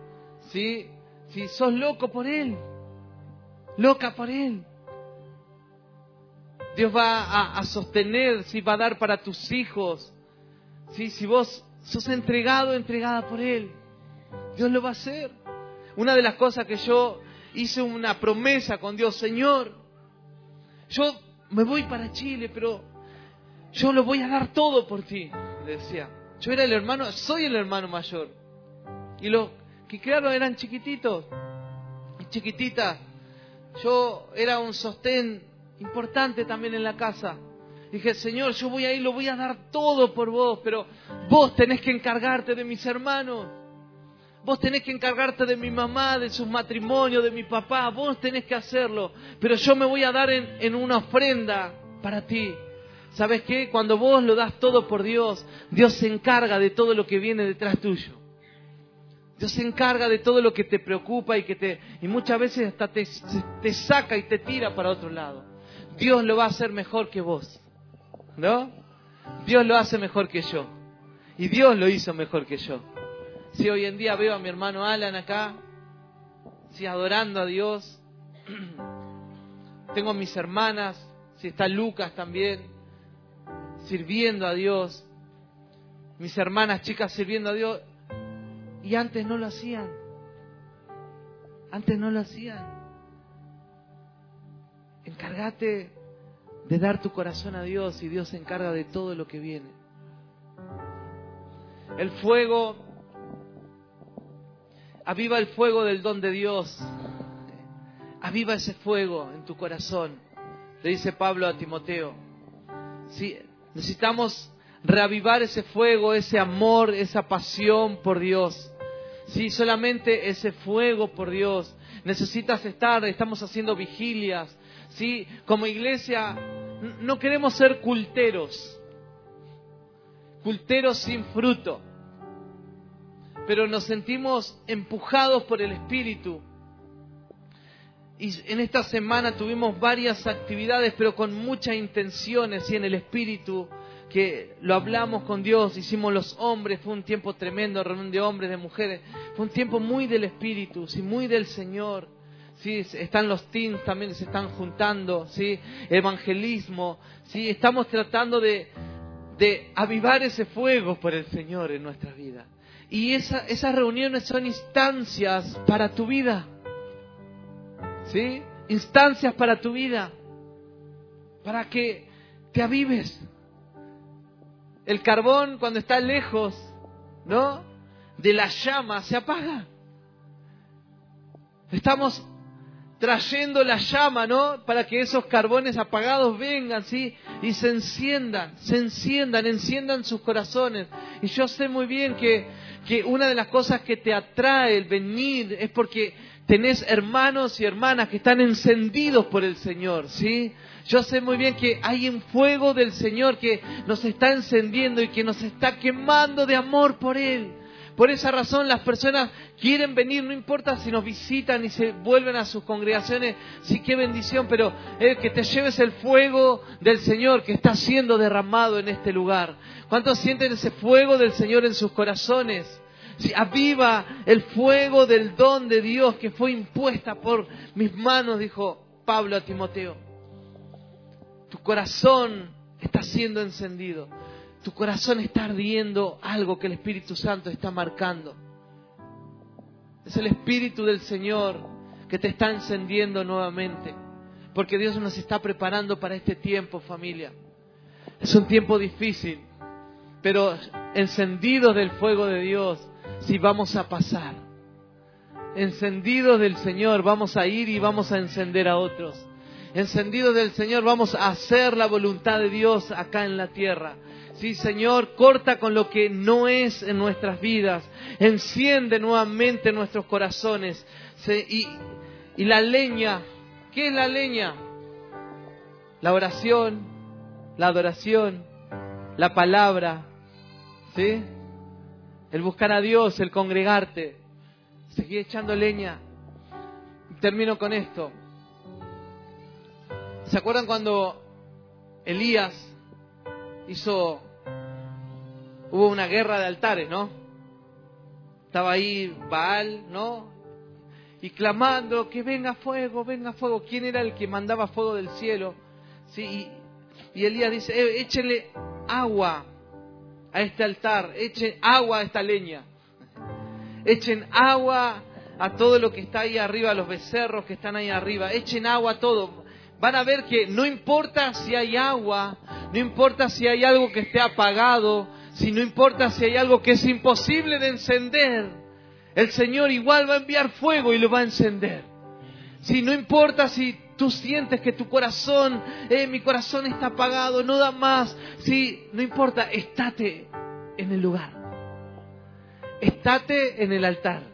¿sí? 0.50 0.86
Si 1.30 1.48
sos 1.48 1.72
loco 1.72 2.08
por 2.08 2.26
él, 2.26 2.58
loca 3.78 4.14
por 4.14 4.28
él. 4.28 4.62
Dios 6.76 6.94
va 6.94 7.56
a, 7.56 7.62
sostener, 7.62 8.42
si 8.42 8.60
va 8.60 8.74
a 8.74 8.76
dar 8.76 8.98
para 8.98 9.16
tus 9.16 9.50
hijos, 9.50 10.13
¿sí? 10.92 11.10
Si 11.10 11.26
vos 11.26 11.64
sos 11.82 12.08
entregado, 12.08 12.74
entregada 12.74 13.26
por 13.26 13.40
él, 13.40 13.70
Dios 14.56 14.70
lo 14.70 14.82
va 14.82 14.90
a 14.90 14.92
hacer. 14.92 15.30
Una 15.96 16.14
de 16.14 16.22
las 16.22 16.34
cosas 16.34 16.66
que 16.66 16.76
yo 16.76 17.20
hice 17.54 17.82
una 17.82 18.18
promesa 18.18 18.78
con 18.78 18.96
Dios, 18.96 19.16
Señor, 19.16 19.72
yo 20.88 21.14
me 21.50 21.64
voy 21.64 21.84
para 21.84 22.10
Chile, 22.12 22.50
pero 22.52 22.82
yo 23.72 23.92
lo 23.92 24.04
voy 24.04 24.22
a 24.22 24.28
dar 24.28 24.52
todo 24.52 24.86
por 24.86 25.02
ti, 25.02 25.30
decía. 25.66 26.08
Yo 26.40 26.52
era 26.52 26.64
el 26.64 26.72
hermano, 26.72 27.04
soy 27.12 27.44
el 27.44 27.56
hermano 27.56 27.88
mayor. 27.88 28.28
Y 29.20 29.28
los 29.28 29.50
que 29.88 30.00
claro 30.00 30.30
eran 30.30 30.56
chiquititos 30.56 31.24
chiquititas. 32.34 32.98
Yo 33.82 34.28
era 34.34 34.58
un 34.58 34.74
sostén 34.74 35.42
importante 35.78 36.44
también 36.44 36.74
en 36.74 36.82
la 36.82 36.96
casa. 36.96 37.36
Dije, 37.94 38.12
Señor, 38.14 38.50
yo 38.54 38.68
voy 38.70 38.84
a 38.86 38.92
ir, 38.92 39.02
lo 39.02 39.12
voy 39.12 39.28
a 39.28 39.36
dar 39.36 39.70
todo 39.70 40.12
por 40.14 40.28
vos, 40.28 40.58
pero 40.64 40.84
vos 41.30 41.54
tenés 41.54 41.80
que 41.80 41.92
encargarte 41.92 42.56
de 42.56 42.64
mis 42.64 42.84
hermanos. 42.84 43.46
Vos 44.44 44.58
tenés 44.58 44.82
que 44.82 44.90
encargarte 44.90 45.46
de 45.46 45.56
mi 45.56 45.70
mamá, 45.70 46.18
de 46.18 46.28
sus 46.28 46.48
matrimonios, 46.48 47.22
de 47.22 47.30
mi 47.30 47.44
papá. 47.44 47.90
Vos 47.90 48.20
tenés 48.20 48.46
que 48.46 48.56
hacerlo. 48.56 49.12
Pero 49.38 49.54
yo 49.54 49.76
me 49.76 49.86
voy 49.86 50.02
a 50.02 50.10
dar 50.10 50.28
en, 50.28 50.56
en 50.58 50.74
una 50.74 50.96
ofrenda 50.96 51.72
para 52.02 52.26
ti. 52.26 52.52
¿Sabes 53.12 53.42
qué? 53.42 53.70
Cuando 53.70 53.96
vos 53.96 54.20
lo 54.24 54.34
das 54.34 54.58
todo 54.58 54.88
por 54.88 55.04
Dios, 55.04 55.46
Dios 55.70 55.92
se 55.92 56.08
encarga 56.08 56.58
de 56.58 56.70
todo 56.70 56.94
lo 56.94 57.06
que 57.06 57.20
viene 57.20 57.44
detrás 57.44 57.78
tuyo. 57.78 58.10
Dios 59.38 59.52
se 59.52 59.62
encarga 59.62 60.08
de 60.08 60.18
todo 60.18 60.40
lo 60.40 60.52
que 60.52 60.64
te 60.64 60.80
preocupa 60.80 61.38
y 61.38 61.44
que 61.44 61.54
te 61.54 61.78
y 62.02 62.08
muchas 62.08 62.40
veces 62.40 62.66
hasta 62.66 62.88
te, 62.88 63.06
te 63.62 63.72
saca 63.72 64.16
y 64.16 64.24
te 64.24 64.40
tira 64.40 64.74
para 64.74 64.90
otro 64.90 65.10
lado. 65.10 65.44
Dios 65.96 66.24
lo 66.24 66.34
va 66.34 66.46
a 66.46 66.48
hacer 66.48 66.72
mejor 66.72 67.08
que 67.08 67.20
vos. 67.20 67.60
¿No? 68.36 68.70
Dios 69.46 69.64
lo 69.66 69.76
hace 69.76 69.98
mejor 69.98 70.28
que 70.28 70.42
yo. 70.42 70.66
Y 71.36 71.48
Dios 71.48 71.76
lo 71.76 71.88
hizo 71.88 72.14
mejor 72.14 72.46
que 72.46 72.56
yo. 72.56 72.80
Si 73.52 73.68
hoy 73.68 73.84
en 73.84 73.96
día 73.96 74.16
veo 74.16 74.34
a 74.34 74.38
mi 74.38 74.48
hermano 74.48 74.84
Alan 74.84 75.14
acá, 75.14 75.54
si 76.70 76.86
adorando 76.86 77.40
a 77.40 77.46
Dios, 77.46 78.00
tengo 79.94 80.10
a 80.10 80.14
mis 80.14 80.36
hermanas, 80.36 80.96
si 81.36 81.48
está 81.48 81.68
Lucas 81.68 82.14
también, 82.14 82.60
sirviendo 83.84 84.46
a 84.46 84.54
Dios, 84.54 85.04
mis 86.18 86.36
hermanas 86.38 86.82
chicas 86.82 87.12
sirviendo 87.12 87.50
a 87.50 87.52
Dios, 87.52 87.80
Y 88.82 88.96
antes 88.96 89.24
no 89.26 89.38
lo 89.38 89.46
hacían. 89.46 89.88
Antes 91.70 91.98
no 91.98 92.10
lo 92.10 92.20
hacían. 92.20 92.64
Encárgate 95.04 95.90
de 96.68 96.78
dar 96.78 97.00
tu 97.00 97.10
corazón 97.10 97.54
a 97.54 97.62
Dios 97.62 98.02
y 98.02 98.08
Dios 98.08 98.28
se 98.28 98.36
encarga 98.36 98.72
de 98.72 98.84
todo 98.84 99.14
lo 99.14 99.26
que 99.26 99.38
viene. 99.38 99.68
El 101.98 102.10
fuego, 102.10 102.76
aviva 105.04 105.38
el 105.38 105.48
fuego 105.48 105.84
del 105.84 106.02
don 106.02 106.20
de 106.20 106.30
Dios. 106.30 106.78
Aviva 108.20 108.54
ese 108.54 108.72
fuego 108.72 109.30
en 109.34 109.44
tu 109.44 109.54
corazón, 109.54 110.18
le 110.82 110.90
dice 110.90 111.12
Pablo 111.12 111.46
a 111.46 111.58
Timoteo. 111.58 112.14
Sí, 113.08 113.36
necesitamos 113.74 114.50
reavivar 114.82 115.42
ese 115.42 115.62
fuego, 115.62 116.14
ese 116.14 116.38
amor, 116.38 116.94
esa 116.94 117.28
pasión 117.28 117.98
por 118.02 118.18
Dios. 118.18 118.70
Sí, 119.26 119.50
solamente 119.50 120.28
ese 120.28 120.52
fuego 120.52 121.08
por 121.08 121.30
Dios. 121.30 121.74
Necesitas 122.04 122.64
estar, 122.64 123.04
estamos 123.04 123.42
haciendo 123.42 123.76
vigilias. 123.76 124.56
Sí, 124.94 125.26
como 125.46 125.66
iglesia 125.66 126.36
no 127.00 127.18
queremos 127.18 127.54
ser 127.54 127.80
culteros. 127.80 128.80
Culteros 130.42 130.98
sin 130.98 131.24
fruto. 131.26 131.80
Pero 133.46 133.66
nos 133.66 133.84
sentimos 133.84 134.58
empujados 134.66 135.44
por 135.44 135.60
el 135.60 135.72
Espíritu 135.72 136.40
y 138.18 138.32
en 138.46 138.60
esta 138.60 138.84
semana 138.84 139.36
tuvimos 139.36 139.78
varias 139.80 140.26
actividades, 140.26 140.94
pero 140.96 141.16
con 141.16 141.34
muchas 141.34 141.74
intenciones 141.74 142.70
y 142.70 142.76
en 142.76 142.84
el 142.84 142.94
espíritu 142.94 143.68
que 144.08 144.54
lo 144.60 144.74
hablamos 144.74 145.24
con 145.24 145.42
Dios, 145.42 145.76
hicimos 145.76 146.12
los 146.12 146.36
hombres, 146.38 146.80
fue 146.80 146.92
un 146.92 147.02
tiempo 147.02 147.34
tremendo, 147.34 147.82
reunión 147.82 148.12
de 148.12 148.20
hombres, 148.20 148.50
de 148.50 148.56
mujeres, 148.56 149.00
fue 149.34 149.46
un 149.46 149.50
tiempo 149.52 149.80
muy 149.80 150.06
del 150.06 150.24
espíritu, 150.24 150.86
sí, 150.86 151.02
muy 151.02 151.26
del 151.26 151.46
Señor. 151.46 152.06
Sí, 152.64 152.78
están 152.94 153.28
los 153.28 153.44
teens 153.50 153.84
también 153.84 154.14
se 154.14 154.24
están 154.24 154.48
juntando, 154.52 155.26
sí, 155.26 155.60
evangelismo, 155.90 156.98
sí, 157.24 157.50
estamos 157.50 157.88
tratando 157.88 158.40
de, 158.40 158.68
de 159.36 159.70
avivar 159.74 160.22
ese 160.22 160.46
fuego 160.46 160.98
por 160.98 161.12
el 161.12 161.26
Señor 161.26 161.72
en 161.72 161.82
nuestra 161.82 162.14
vida. 162.14 162.46
Y 162.88 163.12
esa, 163.12 163.46
esas 163.48 163.74
reuniones 163.74 164.24
son 164.24 164.46
instancias 164.46 165.60
para 165.66 165.90
tu 165.90 166.06
vida. 166.06 166.46
¿sí? 168.06 168.42
Instancias 168.68 169.34
para 169.34 169.60
tu 169.60 169.72
vida, 169.72 170.10
para 171.44 171.68
que 171.68 172.08
te 172.50 172.62
avives. 172.62 173.20
El 174.86 175.02
carbón 175.02 175.58
cuando 175.58 175.80
está 175.80 176.00
lejos, 176.00 176.58
¿no? 177.26 177.62
De 178.16 178.32
la 178.32 178.48
llama 178.48 179.02
se 179.02 179.18
apaga. 179.18 179.66
Estamos 181.70 182.26
trayendo 182.98 183.62
la 183.64 183.76
llama, 183.76 184.26
¿no? 184.26 184.64
Para 184.64 184.86
que 184.86 185.00
esos 185.00 185.26
carbones 185.26 185.76
apagados 185.76 186.38
vengan, 186.38 186.84
¿sí? 186.84 187.14
Y 187.42 187.52
se 187.52 187.70
enciendan, 187.70 188.56
se 188.58 188.76
enciendan, 188.76 189.46
enciendan 189.46 190.04
sus 190.04 190.20
corazones. 190.20 190.86
Y 191.20 191.26
yo 191.28 191.48
sé 191.48 191.68
muy 191.68 191.86
bien 191.86 192.14
que, 192.14 192.46
que 192.86 193.02
una 193.04 193.26
de 193.26 193.34
las 193.34 193.48
cosas 193.48 193.80
que 193.82 193.96
te 193.96 194.14
atrae 194.14 194.76
el 194.76 194.84
venir 194.84 195.56
es 195.58 195.70
porque 195.70 196.14
tenés 196.46 196.84
hermanos 196.88 197.58
y 197.60 197.64
hermanas 197.64 198.08
que 198.08 198.18
están 198.18 198.40
encendidos 198.40 199.26
por 199.26 199.44
el 199.44 199.56
Señor, 199.56 200.08
¿sí? 200.08 200.52
Yo 200.86 201.02
sé 201.02 201.20
muy 201.20 201.36
bien 201.36 201.54
que 201.56 201.80
hay 201.82 202.08
un 202.08 202.20
fuego 202.20 202.74
del 202.74 202.92
Señor 202.92 203.38
que 203.38 203.62
nos 203.86 204.04
está 204.04 204.32
encendiendo 204.32 205.00
y 205.00 205.08
que 205.08 205.24
nos 205.24 205.42
está 205.42 205.78
quemando 205.78 206.44
de 206.44 206.56
amor 206.56 206.98
por 206.98 207.16
Él. 207.16 207.63
Por 207.96 208.10
esa 208.10 208.32
razón 208.32 208.66
las 208.66 208.80
personas 208.80 209.30
quieren 209.60 209.94
venir, 209.94 210.24
no 210.24 210.32
importa 210.32 210.76
si 210.78 210.90
nos 210.90 211.04
visitan 211.04 211.64
y 211.64 211.68
se 211.68 211.92
vuelven 211.92 212.34
a 212.34 212.44
sus 212.44 212.64
congregaciones, 212.64 213.36
sí 213.62 213.80
qué 213.80 213.94
bendición, 213.94 214.48
pero 214.48 214.72
que 214.98 215.30
te 215.30 215.42
lleves 215.44 215.78
el 215.78 215.92
fuego 215.92 216.62
del 216.80 216.98
Señor 216.98 217.44
que 217.44 217.52
está 217.52 217.74
siendo 217.76 218.18
derramado 218.18 218.80
en 218.80 218.88
este 218.88 219.12
lugar. 219.12 219.56
¿Cuántos 219.88 220.18
sienten 220.18 220.52
ese 220.52 220.72
fuego 220.72 221.18
del 221.18 221.32
Señor 221.32 221.64
en 221.64 221.74
sus 221.74 221.92
corazones? 221.92 222.80
Si 223.18 223.32
aviva 223.32 224.04
el 224.26 224.42
fuego 224.42 225.06
del 225.06 225.36
don 225.36 225.68
de 225.68 225.80
Dios 225.80 226.16
que 226.16 226.32
fue 226.32 226.50
impuesta 226.50 227.14
por 227.14 227.46
mis 227.76 227.94
manos, 227.94 228.40
dijo 228.40 228.84
Pablo 229.04 229.36
a 229.36 229.40
Timoteo. 229.40 229.96
Tu 231.48 231.58
corazón 231.58 232.50
está 232.80 233.04
siendo 233.04 233.40
encendido. 233.40 234.08
Tu 234.64 234.72
corazón 234.72 235.20
está 235.20 235.44
ardiendo 235.44 236.18
algo 236.22 236.58
que 236.58 236.68
el 236.68 236.72
Espíritu 236.72 237.14
Santo 237.14 237.50
está 237.50 237.70
marcando. 237.70 238.34
Es 240.06 240.16
el 240.16 240.26
Espíritu 240.26 240.86
del 240.86 241.00
Señor 241.00 241.56
que 242.08 242.18
te 242.18 242.28
está 242.28 242.50
encendiendo 242.50 243.22
nuevamente. 243.24 243.94
Porque 244.54 244.78
Dios 244.78 244.96
nos 244.96 245.18
está 245.18 245.40
preparando 245.42 246.00
para 246.00 246.14
este 246.14 246.34
tiempo, 246.34 246.80
familia. 246.80 247.30
Es 248.18 248.34
un 248.34 248.46
tiempo 248.46 248.78
difícil, 248.78 249.40
pero 250.22 250.56
encendidos 250.94 251.74
del 251.74 251.90
fuego 251.92 252.24
de 252.24 252.40
Dios, 252.40 252.88
si 253.20 253.36
vamos 253.36 253.76
a 253.76 253.86
pasar. 253.86 254.34
Encendidos 255.56 256.40
del 256.40 256.56
Señor 256.56 257.02
vamos 257.02 257.36
a 257.36 257.46
ir 257.46 257.68
y 257.68 257.78
vamos 257.78 258.12
a 258.12 258.18
encender 258.18 258.68
a 258.68 258.78
otros. 258.78 259.26
Encendidos 259.74 260.34
del 260.34 260.52
Señor 260.52 260.84
vamos 260.84 261.14
a 261.14 261.28
hacer 261.28 261.76
la 261.76 261.86
voluntad 261.86 262.38
de 262.38 262.48
Dios 262.48 262.90
acá 262.92 263.26
en 263.26 263.36
la 263.36 263.48
tierra. 263.48 263.96
Sí, 264.34 264.54
Señor, 264.54 265.14
corta 265.14 265.58
con 265.58 265.74
lo 265.74 265.88
que 265.88 266.10
no 266.10 266.48
es 266.48 266.82
en 266.82 266.98
nuestras 266.98 267.40
vidas. 267.40 267.88
Enciende 268.18 268.98
nuevamente 268.98 269.72
nuestros 269.72 270.06
corazones. 270.06 270.84
y, 271.26 271.66
y 272.36 272.44
la 272.44 272.60
leña, 272.60 273.22
¿qué 273.72 273.88
es 273.88 273.92
la 273.92 274.08
leña? 274.08 274.54
La 276.00 276.12
oración, 276.12 276.80
la 277.56 277.68
adoración, 277.68 278.44
la 279.16 279.32
palabra, 279.32 280.04
¿sí? 280.96 281.22
el 282.32 282.42
buscar 282.42 282.72
a 282.72 282.80
Dios, 282.80 283.20
el 283.20 283.30
congregarte, 283.30 284.16
seguir 284.88 285.20
echando 285.20 285.54
leña. 285.54 286.00
Termino 287.20 287.56
con 287.56 287.72
esto. 287.72 288.10
¿Se 290.24 290.36
acuerdan 290.36 290.66
cuando 290.66 291.22
Elías 292.04 292.73
hizo, 293.68 294.20
hubo 295.70 295.88
una 295.88 296.06
guerra 296.06 296.38
de 296.38 296.46
altares, 296.46 296.88
¿no? 296.88 297.10
Estaba 298.46 298.72
ahí 298.72 299.16
Baal, 299.28 299.90
¿no? 299.90 300.32
Y 301.20 301.30
clamando 301.30 302.08
que 302.08 302.22
venga 302.22 302.54
fuego, 302.54 303.04
venga 303.04 303.32
fuego. 303.32 303.64
¿Quién 303.64 303.84
era 303.86 304.00
el 304.00 304.14
que 304.14 304.26
mandaba 304.26 304.66
fuego 304.68 304.94
del 304.94 305.08
cielo? 305.10 305.54
Sí, 306.08 306.48
y, 307.14 307.24
Elías 307.24 307.50
dice, 307.50 307.72
eh, 307.72 308.00
échenle 308.00 308.50
agua 308.86 309.44
a 310.32 310.40
este 310.42 310.64
altar, 310.64 311.12
echen 311.16 311.54
agua 311.62 311.98
a 311.98 312.02
esta 312.02 312.22
leña, 312.22 312.62
echen 313.84 314.26
agua 314.30 315.02
a 315.38 315.56
todo 315.56 315.78
lo 315.78 315.92
que 315.92 316.02
está 316.02 316.20
ahí 316.20 316.38
arriba, 316.38 316.70
a 316.70 316.74
los 316.74 316.86
becerros 316.86 317.44
que 317.44 317.54
están 317.54 317.76
ahí 317.76 317.88
arriba, 317.88 318.32
echen 318.32 318.66
agua 318.66 318.92
a 318.92 319.00
todo. 319.00 319.43
Van 319.80 319.94
a 319.94 320.04
ver 320.04 320.24
que 320.24 320.46
no 320.46 320.64
importa 320.64 321.34
si 321.34 321.54
hay 321.54 321.76
agua, 321.76 322.38
no 322.72 322.78
importa 322.78 323.28
si 323.28 323.46
hay 323.46 323.64
algo 323.64 323.92
que 323.92 324.00
esté 324.00 324.20
apagado, 324.20 325.08
si 325.34 325.52
no 325.52 325.60
importa 325.60 326.10
si 326.10 326.24
hay 326.24 326.36
algo 326.36 326.62
que 326.62 326.72
es 326.72 326.84
imposible 326.84 327.58
de 327.58 327.68
encender, 327.68 328.50
el 329.14 329.30
Señor 329.30 329.70
igual 329.70 330.08
va 330.08 330.14
a 330.14 330.18
enviar 330.18 330.50
fuego 330.50 330.92
y 330.92 330.98
lo 330.98 331.10
va 331.10 331.20
a 331.20 331.24
encender. 331.24 331.84
Si 332.62 332.82
no 332.82 332.92
importa 332.92 333.48
si 333.48 333.78
tú 333.96 334.10
sientes 334.10 334.60
que 334.60 334.72
tu 334.72 334.88
corazón, 334.88 335.62
eh, 335.90 336.06
mi 336.06 336.20
corazón 336.20 336.66
está 336.66 336.86
apagado, 336.86 337.42
no 337.42 337.58
da 337.58 337.70
más. 337.70 338.16
Sí, 338.38 338.88
no 338.92 339.02
importa, 339.02 339.50
estate 339.50 340.28
en 340.78 340.92
el 340.92 341.00
lugar. 341.00 341.30
Estate 342.80 343.62
en 343.62 343.72
el 343.72 343.84
altar. 343.84 344.33